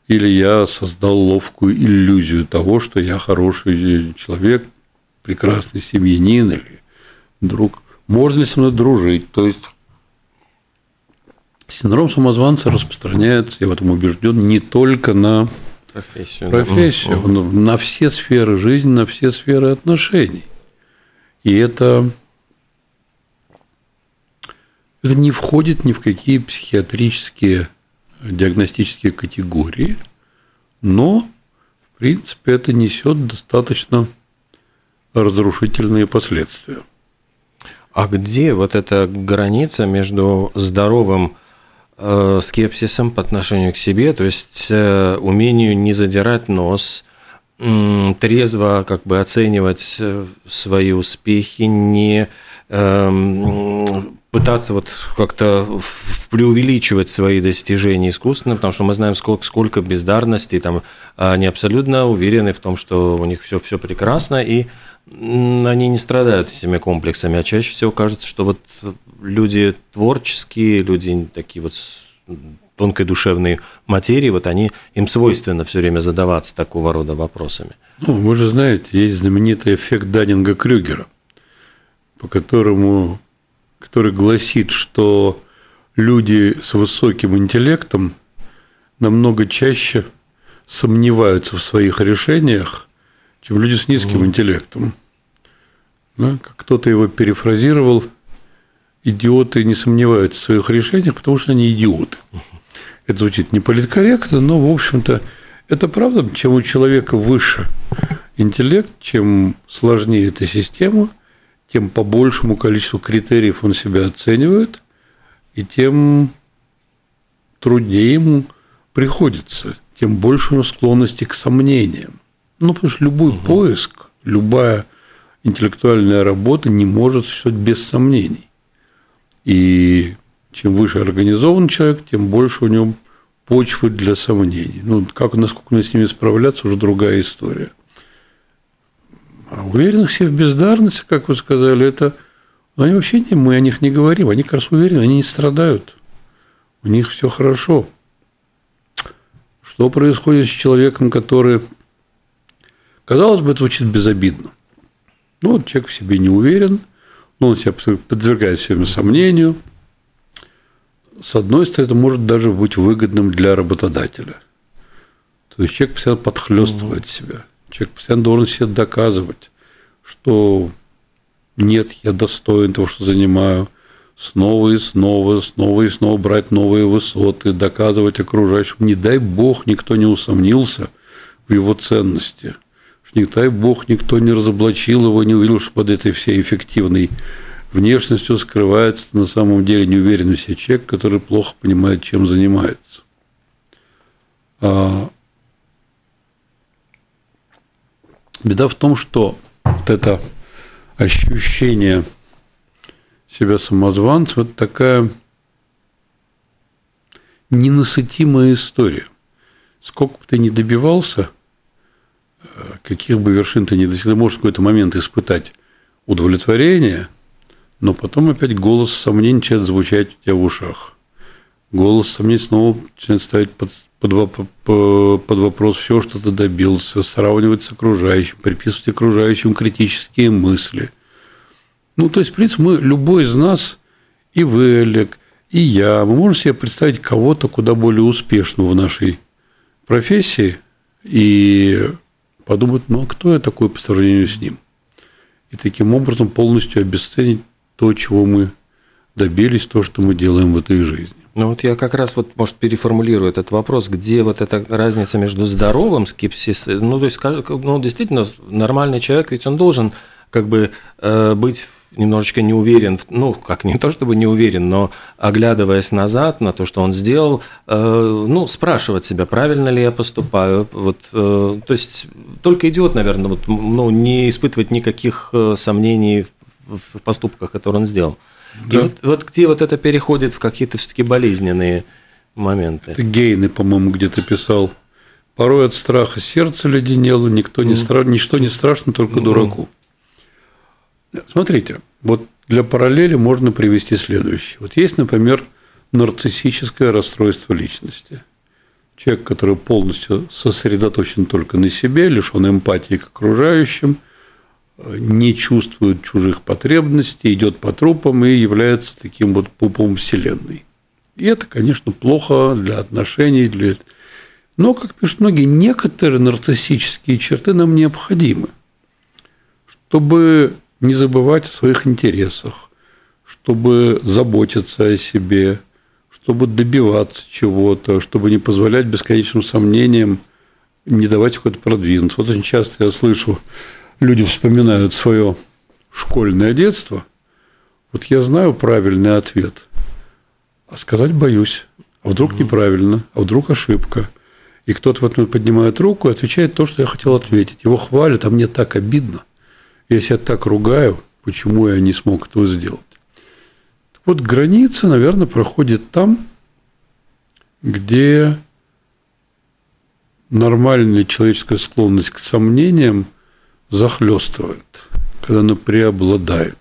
или 0.07 0.27
я 0.27 0.65
создал 0.67 1.17
ловкую 1.17 1.75
иллюзию 1.75 2.45
того, 2.45 2.79
что 2.79 2.99
я 2.99 3.19
хороший 3.19 4.13
человек, 4.15 4.65
прекрасный 5.21 5.81
семьянин 5.81 6.51
или 6.51 6.79
друг. 7.41 7.81
Можно 8.07 8.39
ли 8.39 8.45
со 8.45 8.59
мной 8.59 8.71
дружить? 8.71 9.31
То 9.31 9.45
есть 9.45 9.59
синдром 11.67 12.09
самозванца 12.09 12.69
распространяется, 12.69 13.57
я 13.61 13.67
в 13.67 13.71
этом 13.71 13.91
убежден, 13.91 14.47
не 14.47 14.59
только 14.59 15.13
на 15.13 15.47
Профессию. 15.91 16.49
да. 16.49 16.57
профессию, 16.57 17.23
он 17.23 17.63
на 17.63 17.77
все 17.77 18.09
сферы 18.09 18.57
жизни, 18.57 18.89
на 18.89 19.05
все 19.05 19.31
сферы 19.31 19.71
отношений. 19.71 20.43
И 21.43 21.55
это, 21.55 22.09
это 25.03 25.15
не 25.15 25.31
входит 25.31 25.85
ни 25.85 25.93
в 25.93 25.99
какие 25.99 26.39
психиатрические 26.39 27.69
диагностические 28.21 29.11
категории, 29.11 29.97
но, 30.81 31.27
в 31.93 31.99
принципе, 31.99 32.53
это 32.53 32.73
несет 32.73 33.27
достаточно 33.27 34.07
разрушительные 35.13 36.07
последствия. 36.07 36.79
А 37.93 38.07
где 38.07 38.53
вот 38.53 38.75
эта 38.75 39.07
граница 39.07 39.85
между 39.85 40.51
здоровым 40.55 41.37
э, 41.97 42.39
скепсисом 42.41 43.11
по 43.11 43.21
отношению 43.21 43.73
к 43.73 43.77
себе, 43.77 44.13
то 44.13 44.23
есть 44.23 44.67
э, 44.69 45.17
умению 45.19 45.77
не 45.77 45.93
задирать 45.93 46.47
нос, 46.47 47.03
трезво 47.57 48.83
как 48.85 49.03
бы 49.03 49.21
оценивать 49.21 50.01
свои 50.45 50.91
успехи, 50.91 51.61
не 51.61 52.27
эм, 52.67 54.19
пытаться 54.35 54.73
вот 54.73 54.89
как-то 55.15 55.79
преувеличивать 56.29 57.07
свои 57.07 57.39
достижения 57.39 58.09
искусственно, 58.09 58.55
потому 58.55 58.73
что 58.73 58.83
мы 58.83 58.93
знаем, 58.93 59.15
сколько, 59.15 59.45
сколько 59.45 59.81
бездарностей, 59.81 60.59
там, 60.59 60.81
они 61.15 61.45
абсолютно 61.45 62.07
уверены 62.07 62.51
в 62.51 62.59
том, 62.59 62.75
что 62.75 63.15
у 63.15 63.23
них 63.23 63.41
все, 63.41 63.61
все 63.61 63.79
прекрасно, 63.79 64.43
и 64.43 64.65
они 65.09 65.87
не 65.87 65.97
страдают 65.97 66.49
этими 66.49 66.77
комплексами, 66.77 67.39
а 67.39 67.43
чаще 67.43 67.71
всего 67.71 67.91
кажется, 67.91 68.27
что 68.27 68.43
вот 68.43 68.59
люди 69.25 69.75
творческие, 69.91 70.79
люди 70.79 71.27
такие 71.33 71.61
вот 71.61 71.73
тонкой 72.75 73.05
душевной 73.05 73.59
материи, 73.87 74.29
вот 74.29 74.47
они, 74.47 74.71
им 74.93 75.07
свойственно 75.07 75.63
все 75.63 75.79
время 75.79 75.99
задаваться 75.99 76.55
такого 76.55 76.93
рода 76.93 77.15
вопросами. 77.15 77.71
Ну, 77.99 78.13
вы 78.13 78.35
же 78.35 78.49
знаете, 78.49 78.85
есть 78.91 79.15
знаменитый 79.15 79.75
эффект 79.75 80.07
Даннинга-Крюгера, 80.07 81.05
по 82.19 82.27
которому 82.27 83.19
который 83.79 84.11
гласит, 84.11 84.71
что 84.71 85.41
люди 85.95 86.57
с 86.61 86.73
высоким 86.73 87.37
интеллектом 87.37 88.15
намного 88.99 89.47
чаще 89.47 90.05
сомневаются 90.65 91.55
в 91.55 91.63
своих 91.63 92.01
решениях, 92.01 92.87
чем 93.41 93.61
люди 93.61 93.75
с 93.75 93.87
низким 93.87 94.23
mm. 94.23 94.25
интеллектом. 94.25 94.93
Да? 96.17 96.37
Кто-то 96.57 96.89
его 96.89 97.07
перефразировал, 97.07 98.03
идиоты 99.05 99.63
не 99.63 99.75
сомневаются 99.75 100.39
в 100.39 100.43
своих 100.43 100.69
решениях, 100.69 101.15
потому 101.15 101.37
что 101.37 101.53
они 101.53 101.71
идиоты. 101.71 102.17
Это 103.07 103.19
звучит 103.19 103.53
не 103.53 103.61
политкорректно, 103.61 104.41
но, 104.41 104.59
в 104.59 104.73
общем-то, 104.73 105.21
это 105.69 105.87
правда. 105.87 106.27
Чем 106.35 106.53
у 106.53 106.61
человека 106.61 107.15
выше 107.15 107.67
интеллект, 108.35 108.91
чем 108.99 109.55
сложнее 109.67 110.27
эта 110.27 110.45
система– 110.45 111.07
тем 111.71 111.89
по 111.89 112.03
большему 112.03 112.55
количеству 112.55 112.99
критериев 112.99 113.63
он 113.63 113.73
себя 113.73 114.05
оценивает, 114.05 114.81
и 115.55 115.63
тем 115.65 116.29
труднее 117.59 118.13
ему 118.13 118.45
приходится, 118.93 119.75
тем 119.99 120.17
больше 120.17 120.51
у 120.51 120.53
него 120.53 120.63
склонности 120.63 121.23
к 121.23 121.33
сомнениям. 121.33 122.19
Ну, 122.59 122.73
потому 122.73 122.89
что 122.89 123.03
любой 123.03 123.31
угу. 123.31 123.45
поиск, 123.45 124.07
любая 124.23 124.85
интеллектуальная 125.43 126.23
работа 126.23 126.69
не 126.69 126.85
может 126.85 127.25
существовать 127.25 127.59
без 127.59 127.85
сомнений. 127.85 128.44
И 129.45 130.15
чем 130.51 130.75
выше 130.75 130.99
организован 130.99 131.67
человек, 131.67 132.03
тем 132.09 132.27
больше 132.27 132.65
у 132.65 132.67
него 132.67 132.93
почвы 133.45 133.89
для 133.89 134.15
сомнений. 134.15 134.81
Ну, 134.83 135.05
как, 135.13 135.35
насколько 135.35 135.73
мне 135.73 135.83
с 135.83 135.93
ними 135.93 136.05
справляться, 136.05 136.67
уже 136.67 136.75
другая 136.75 137.21
история. 137.21 137.71
А 139.49 139.63
уверенных 139.63 140.11
себе 140.11 140.29
в 140.29 140.33
бездарности, 140.33 141.03
как 141.07 141.27
вы 141.29 141.35
сказали, 141.35 141.85
это 141.85 142.15
ну, 142.75 142.83
они 142.83 142.93
вообще 142.93 143.21
не, 143.21 143.35
мы 143.35 143.55
о 143.55 143.59
них 143.59 143.81
не 143.81 143.89
говорим. 143.89 144.29
Они 144.29 144.43
как 144.43 144.53
раз 144.53 144.71
уверены, 144.71 144.99
они 144.99 145.17
не 145.17 145.23
страдают. 145.23 145.95
У 146.83 146.87
них 146.87 147.09
все 147.09 147.29
хорошо. 147.29 147.87
Что 149.61 149.89
происходит 149.89 150.47
с 150.47 150.51
человеком, 150.51 151.09
который, 151.09 151.61
казалось 153.05 153.41
бы, 153.41 153.51
это 153.51 153.59
звучит 153.59 153.87
безобидно. 153.87 154.51
Ну, 155.41 155.53
вот 155.53 155.65
человек 155.65 155.89
в 155.89 155.93
себе 155.93 156.17
не 156.17 156.29
уверен, 156.29 156.81
но 157.39 157.49
он 157.49 157.57
себя 157.57 157.73
подвергает 158.07 158.59
все 158.59 158.73
время 158.73 158.85
сомнению. 158.85 159.55
С 161.21 161.35
одной 161.35 161.65
стороны, 161.65 161.85
это 161.85 161.95
может 161.95 162.25
даже 162.25 162.51
быть 162.51 162.77
выгодным 162.77 163.31
для 163.31 163.55
работодателя. 163.55 164.35
То 165.55 165.63
есть 165.63 165.75
человек 165.75 165.95
постоянно 165.95 166.21
подхлестывает 166.21 167.03
угу. 167.03 167.09
себя. 167.09 167.45
Человек 167.69 167.95
постоянно 167.95 168.23
должен 168.23 168.47
себе 168.47 168.65
доказывать, 168.67 169.51
что 170.03 170.69
нет, 171.57 171.91
я 172.03 172.11
достоин 172.11 172.73
того, 172.73 172.87
что 172.87 173.05
занимаю. 173.05 173.69
Снова 174.17 174.69
и 174.69 174.77
снова, 174.77 175.41
снова 175.41 175.81
и 175.81 175.89
снова 175.89 176.17
брать 176.17 176.49
новые 176.49 176.85
высоты, 176.85 177.51
доказывать 177.51 178.19
окружающим. 178.19 178.77
Не 178.79 178.95
дай 178.95 179.17
бог, 179.17 179.65
никто 179.65 179.97
не 179.97 180.05
усомнился 180.05 180.89
в 181.47 181.53
его 181.53 181.73
ценности. 181.73 182.55
Не 183.15 183.25
дай 183.25 183.49
бог, 183.49 183.87
никто 183.87 184.19
не 184.19 184.33
разоблачил 184.33 185.05
его, 185.05 185.23
не 185.23 185.33
увидел, 185.33 185.59
что 185.59 185.71
под 185.71 185.89
этой 185.89 186.11
всей 186.11 186.41
эффективной 186.41 187.09
внешностью 187.71 188.37
скрывается 188.37 189.07
на 189.13 189.25
самом 189.25 189.65
деле 189.65 189.87
неуверенный 189.87 190.35
в 190.35 190.41
себе 190.41 190.55
человек, 190.55 190.85
который 190.85 191.19
плохо 191.19 191.55
понимает, 191.61 192.03
чем 192.03 192.27
занимается. 192.27 193.03
А 194.59 195.09
Беда 198.43 198.67
в 198.67 198.75
том, 198.75 198.95
что 198.95 199.39
вот 199.63 199.89
это 199.89 200.21
ощущение 200.97 202.03
себя 203.27 203.57
самозванцем– 203.57 204.43
это 204.43 204.53
такая 204.53 205.09
ненасытимая 207.49 208.53
история. 208.53 209.07
Сколько 209.81 210.19
бы 210.19 210.25
ты 210.27 210.37
ни 210.37 210.49
добивался, 210.49 211.31
каких 212.83 213.19
бы 213.19 213.31
вершин 213.31 213.65
ты 213.65 213.77
ни 213.77 213.85
достиг, 213.85 214.05
ты 214.05 214.15
можешь 214.15 214.37
в 214.37 214.41
какой-то 214.41 214.61
момент 214.61 214.95
испытать 214.95 215.53
удовлетворение, 216.05 217.07
но 217.79 217.93
потом 217.93 218.29
опять 218.29 218.57
голос 218.57 218.93
сомнений 218.93 219.35
начинает 219.35 219.65
звучать 219.65 220.09
у 220.09 220.23
тебя 220.23 220.35
в 220.35 220.43
ушах. 220.43 220.93
Голос 221.71 222.09
сомнений 222.09 222.39
снова 222.39 222.77
начинает 222.95 223.21
ставить 223.21 223.51
под, 223.51 223.71
под, 223.99 224.49
под 225.25 225.37
вопрос 225.37 225.77
все, 225.77 225.99
что 226.01 226.19
ты 226.19 226.31
добился, 226.31 227.03
сравнивать 227.03 227.63
с 227.63 227.71
окружающим, 227.71 228.37
приписывать 228.41 228.89
окружающим 228.89 229.53
критические 229.53 230.29
мысли. 230.29 230.89
Ну, 231.97 232.09
то 232.09 232.19
есть, 232.19 232.31
в 232.31 232.35
принципе, 232.35 232.63
мы, 232.63 232.77
любой 232.77 233.23
из 233.23 233.35
нас, 233.35 233.77
и 234.33 234.43
вы, 234.43 234.79
Олег, 234.79 235.17
и 235.49 235.59
я, 235.59 236.05
мы 236.05 236.15
можем 236.15 236.41
себе 236.41 236.53
представить 236.53 237.01
кого-то 237.01 237.47
куда 237.47 237.75
более 237.75 238.03
успешного 238.03 238.71
в 238.71 238.75
нашей 238.75 239.19
профессии 239.85 240.57
и 241.03 241.89
подумать, 242.45 242.83
ну, 242.87 243.03
а 243.03 243.05
кто 243.05 243.33
я 243.33 243.39
такой 243.39 243.69
по 243.69 243.79
сравнению 243.79 244.27
с 244.27 244.39
ним? 244.39 244.57
И 245.51 245.55
таким 245.55 245.93
образом 245.93 246.29
полностью 246.29 246.81
обесценить 246.81 247.41
то, 247.75 247.93
чего 247.93 248.25
мы 248.25 248.51
добились, 249.15 249.67
то, 249.67 249.81
что 249.81 250.01
мы 250.01 250.15
делаем 250.15 250.53
в 250.53 250.57
этой 250.57 250.83
жизни. 250.83 251.15
Ну 251.35 251.49
вот 251.49 251.63
я 251.63 251.75
как 251.75 251.93
раз 251.93 252.15
вот, 252.15 252.37
может, 252.37 252.55
переформулирую 252.55 253.29
этот 253.29 253.51
вопрос, 253.51 253.89
где 253.89 254.23
вот 254.23 254.39
эта 254.41 254.65
разница 254.69 255.17
между 255.17 255.45
здоровым 255.45 256.05
скепсисом, 256.05 256.79
ну 256.79 256.97
то 256.97 257.05
есть, 257.05 257.19
ну 257.21 257.79
действительно, 257.81 258.23
нормальный 258.47 259.01
человек, 259.01 259.31
ведь 259.31 259.45
он 259.45 259.57
должен 259.57 259.91
как 260.29 260.47
бы 260.47 260.71
э, 260.99 261.35
быть 261.35 261.65
немножечко 261.97 262.41
не 262.41 262.53
уверен, 262.53 262.99
ну, 263.09 263.33
как 263.33 263.63
не 263.63 263.77
то 263.77 263.89
чтобы 263.91 264.15
не 264.15 264.27
уверен, 264.27 264.69
но 264.69 264.91
оглядываясь 265.17 265.91
назад 265.91 266.41
на 266.41 266.51
то, 266.51 266.65
что 266.65 266.81
он 266.81 266.93
сделал, 266.93 267.41
э, 267.67 268.25
ну, 268.27 268.47
спрашивать 268.47 269.05
себя, 269.05 269.25
правильно 269.25 269.69
ли 269.69 269.81
я 269.81 269.91
поступаю, 269.91 270.67
вот, 270.71 270.97
э, 271.13 271.59
то 271.65 271.71
есть 271.71 272.07
только 272.45 272.69
идиот, 272.69 272.93
наверное, 272.93 273.29
вот, 273.29 273.47
ну, 273.47 273.89
не 273.89 274.29
испытывать 274.29 274.69
никаких 274.69 275.29
э, 275.33 275.55
сомнений 275.57 276.27
в, 276.67 276.77
в 276.77 277.01
поступках, 277.01 277.49
которые 277.49 277.79
он 277.79 277.87
сделал. 277.87 278.19
Да. 278.67 278.77
И 278.77 278.81
вот, 278.83 278.99
вот 279.01 279.23
где 279.23 279.47
вот 279.47 279.63
это 279.63 279.77
переходит 279.77 280.35
в 280.35 280.37
какие-то 280.37 280.77
все-таки 280.77 281.01
болезненные 281.01 281.85
моменты. 282.35 282.91
Это 282.91 283.01
Гейны, 283.01 283.49
по-моему, 283.49 283.89
где-то 283.89 284.21
писал. 284.21 284.71
Порой 285.35 285.65
от 285.65 285.73
страха 285.73 286.19
сердце 286.19 286.69
леденело, 286.69 287.29
никто 287.29 287.63
не 287.63 287.73
стра... 287.73 288.03
ничто 288.03 288.37
не 288.37 288.49
страшно, 288.49 288.93
только 288.93 289.21
дураку. 289.21 289.67
Смотрите, 291.25 291.79
вот 292.03 292.27
для 292.47 292.63
параллели 292.63 293.15
можно 293.15 293.51
привести 293.51 293.97
следующее. 293.97 294.57
Вот 294.59 294.77
есть, 294.77 294.99
например, 294.99 295.43
нарциссическое 295.91 296.91
расстройство 296.91 297.53
личности. 297.55 298.23
Человек, 298.95 299.25
который 299.25 299.55
полностью 299.55 300.27
сосредоточен 300.31 301.25
только 301.25 301.57
на 301.57 301.69
себе, 301.69 302.07
лишен 302.07 302.47
эмпатии 302.47 302.95
к 302.95 303.07
окружающим, 303.07 303.97
не 304.77 305.35
чувствует 305.35 306.01
чужих 306.03 306.41
потребностей, 306.41 307.33
идет 307.33 307.57
по 307.57 307.73
трупам 307.73 308.25
и 308.25 308.31
является 308.31 308.97
таким 308.97 309.33
вот 309.33 309.49
пупом 309.49 309.95
Вселенной. 309.95 310.65
И 311.15 311.25
это, 311.25 311.45
конечно, 311.45 311.91
плохо 311.91 312.55
для 312.55 312.79
отношений, 312.79 313.47
для... 313.47 313.77
но, 314.57 314.73
как 314.73 314.93
пишут 314.93 315.21
многие, 315.21 315.45
некоторые 315.45 316.19
нарциссические 316.19 317.19
черты 317.19 317.53
нам 317.53 317.75
необходимы, 317.75 318.49
чтобы 319.65 320.55
не 320.81 320.93
забывать 320.93 321.45
о 321.45 321.53
своих 321.53 321.87
интересах, 321.87 322.69
чтобы 323.25 324.01
заботиться 324.03 324.85
о 324.85 324.97
себе, 324.97 325.59
чтобы 326.15 326.47
добиваться 326.47 327.25
чего-то, 327.29 327.99
чтобы 327.99 328.29
не 328.29 328.37
позволять 328.37 328.85
бесконечным 328.85 329.43
сомнениям 329.43 330.19
не 330.85 331.07
давать 331.07 331.35
какой-то 331.35 331.59
продвинуться. 331.59 332.21
Вот 332.21 332.29
очень 332.29 332.41
часто 332.41 332.85
я 332.85 332.91
слышу, 332.91 333.39
люди 333.99 334.23
вспоминают 334.23 334.93
свое 334.93 335.35
школьное 335.91 336.53
детство, 336.53 337.05
вот 337.91 338.05
я 338.05 338.21
знаю 338.21 338.53
правильный 338.53 339.17
ответ, 339.17 339.67
а 340.67 340.77
сказать 340.77 341.13
боюсь. 341.13 341.67
А 342.03 342.09
вдруг 342.09 342.37
неправильно, 342.37 343.03
а 343.13 343.21
вдруг 343.21 343.49
ошибка. 343.49 344.09
И 344.67 344.73
кто-то 344.73 345.01
в 345.01 345.05
этот 345.05 345.17
момент 345.17 345.31
поднимает 345.33 345.79
руку 345.79 346.07
и 346.07 346.11
отвечает 346.11 346.53
то, 346.53 346.67
что 346.67 346.83
я 346.83 346.87
хотел 346.87 347.15
ответить. 347.15 347.63
Его 347.63 347.77
хвалят, 347.77 348.25
а 348.25 348.29
мне 348.29 348.45
так 348.45 348.75
обидно. 348.75 349.23
Я 349.89 349.99
себя 350.01 350.17
так 350.17 350.45
ругаю, 350.45 350.99
почему 351.23 351.67
я 351.67 351.79
не 351.79 351.93
смог 351.93 352.27
этого 352.27 352.45
сделать. 352.45 352.81
Вот, 354.05 354.21
граница, 354.21 354.87
наверное, 354.87 355.25
проходит 355.25 355.89
там, 355.89 356.27
где 357.63 358.37
нормальная 360.29 361.05
человеческая 361.05 361.57
склонность 361.57 362.11
к 362.11 362.19
сомнениям 362.19 363.07
захлестывает, 363.71 364.89
когда 365.21 365.39
она 365.39 365.55
преобладает. 365.55 366.57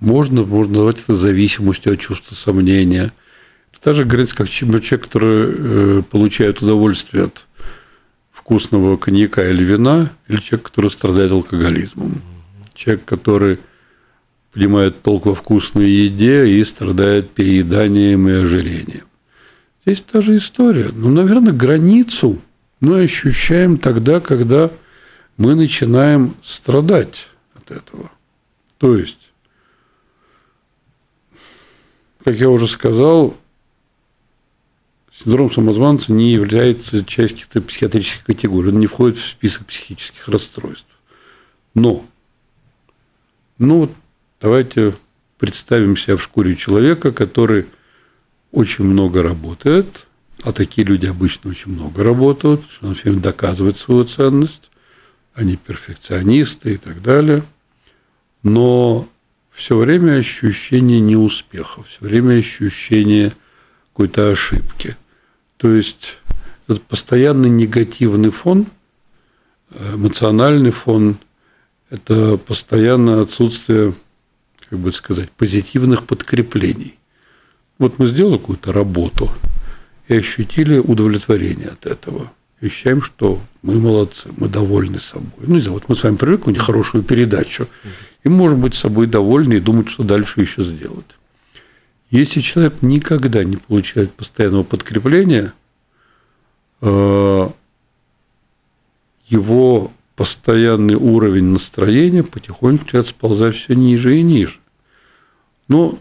Можно, 0.00 0.42
можно 0.42 0.76
назвать 0.76 1.02
это 1.02 1.14
зависимостью 1.14 1.92
от 1.92 2.00
чувства 2.00 2.34
сомнения. 2.34 3.12
Это 3.72 3.80
та 3.82 3.92
же 3.92 4.04
граница, 4.04 4.36
как 4.36 4.48
человек, 4.48 5.02
который 5.02 5.54
э, 5.98 6.02
получает 6.02 6.62
удовольствие 6.62 7.24
от 7.24 7.46
вкусного 8.32 8.96
коньяка 8.96 9.48
или 9.48 9.62
вина, 9.62 10.10
или 10.28 10.40
человек, 10.40 10.66
который 10.66 10.90
страдает 10.90 11.30
алкоголизмом. 11.30 12.22
Человек, 12.74 13.04
который 13.04 13.58
понимает 14.54 15.02
толк 15.02 15.26
во 15.26 15.34
вкусной 15.34 15.90
еде 15.90 16.46
и 16.46 16.64
страдает 16.64 17.30
перееданием 17.30 18.28
и 18.28 18.32
ожирением. 18.32 19.06
Здесь 19.84 20.00
та 20.00 20.22
же 20.22 20.36
история. 20.36 20.90
Ну, 20.94 21.10
наверное, 21.10 21.52
границу 21.52 22.40
мы 22.80 23.02
ощущаем 23.02 23.76
тогда, 23.76 24.20
когда 24.20 24.70
мы 25.36 25.56
начинаем 25.56 26.36
страдать 26.40 27.30
от 27.54 27.72
этого. 27.72 28.12
То 28.78 28.96
есть, 28.96 29.32
как 32.24 32.36
я 32.36 32.48
уже 32.48 32.68
сказал, 32.68 33.36
синдром 35.12 35.50
самозванца 35.50 36.12
не 36.12 36.32
является 36.32 37.04
частью 37.04 37.48
каких-то 37.48 37.60
психиатрических 37.60 38.24
категорий, 38.24 38.68
он 38.68 38.78
не 38.78 38.86
входит 38.86 39.18
в 39.18 39.28
список 39.28 39.66
психических 39.66 40.28
расстройств. 40.28 40.86
Но, 41.74 42.06
ну, 43.58 43.90
давайте 44.40 44.94
представим 45.38 45.96
себя 45.96 46.16
в 46.16 46.22
шкуре 46.22 46.56
человека, 46.56 47.12
который 47.12 47.66
очень 48.52 48.84
много 48.84 49.22
работает, 49.22 50.06
а 50.42 50.52
такие 50.52 50.86
люди 50.86 51.06
обычно 51.06 51.50
очень 51.50 51.72
много 51.72 52.02
работают, 52.02 52.60
потому 52.60 52.72
что 52.72 52.86
он 52.88 52.94
все 52.94 53.12
доказывает 53.12 53.76
свою 53.76 54.04
ценность, 54.04 54.70
они 55.34 55.56
перфекционисты 55.56 56.74
и 56.74 56.76
так 56.76 57.02
далее. 57.02 57.42
Но 58.42 59.08
все 59.50 59.76
время 59.76 60.18
ощущение 60.18 61.00
неуспеха, 61.00 61.82
все 61.84 61.98
время 62.00 62.38
ощущение 62.38 63.34
какой-то 63.92 64.30
ошибки. 64.30 64.96
То 65.56 65.72
есть 65.72 66.18
этот 66.66 66.82
постоянный 66.82 67.50
негативный 67.50 68.30
фон, 68.30 68.66
эмоциональный 69.70 70.70
фон, 70.70 71.16
это 71.90 72.36
постоянное 72.36 73.22
отсутствие, 73.22 73.94
как 74.68 74.78
бы 74.78 74.92
сказать, 74.92 75.30
позитивных 75.30 76.04
подкреплений. 76.04 76.98
Вот 77.78 77.98
мы 77.98 78.06
сделали 78.06 78.38
какую-то 78.38 78.72
работу 78.72 79.30
и 80.08 80.16
ощутили 80.16 80.78
удовлетворение 80.78 81.68
от 81.68 81.86
этого. 81.86 82.32
Ощущаем, 82.60 83.02
что 83.02 83.40
мы 83.62 83.78
молодцы, 83.80 84.28
мы 84.36 84.48
довольны 84.48 84.98
собой. 84.98 85.30
Ну, 85.38 85.56
не 85.56 85.60
знаю, 85.60 85.74
вот 85.74 85.88
мы 85.88 85.96
с 85.96 86.02
вами 86.02 86.16
привыкли 86.16 86.54
к 86.54 86.62
хорошую 86.62 87.04
передачу, 87.04 87.68
и 88.22 88.28
можем 88.28 88.60
быть 88.60 88.74
собой 88.74 89.06
довольны 89.06 89.54
и 89.54 89.60
думать, 89.60 89.88
что 89.88 90.02
дальше 90.02 90.40
еще 90.40 90.62
сделать. 90.62 91.04
Если 92.10 92.40
человек 92.40 92.80
никогда 92.80 93.44
не 93.44 93.56
получает 93.56 94.12
постоянного 94.14 94.62
подкрепления, 94.62 95.52
э, 96.80 97.48
его 99.26 99.92
постоянный 100.16 100.94
уровень 100.94 101.46
настроения 101.46 102.22
потихоньку 102.22 102.84
начинает 102.84 103.06
сползать 103.06 103.56
все 103.56 103.74
ниже 103.74 104.16
и 104.16 104.22
ниже. 104.22 104.58
Но 105.68 105.98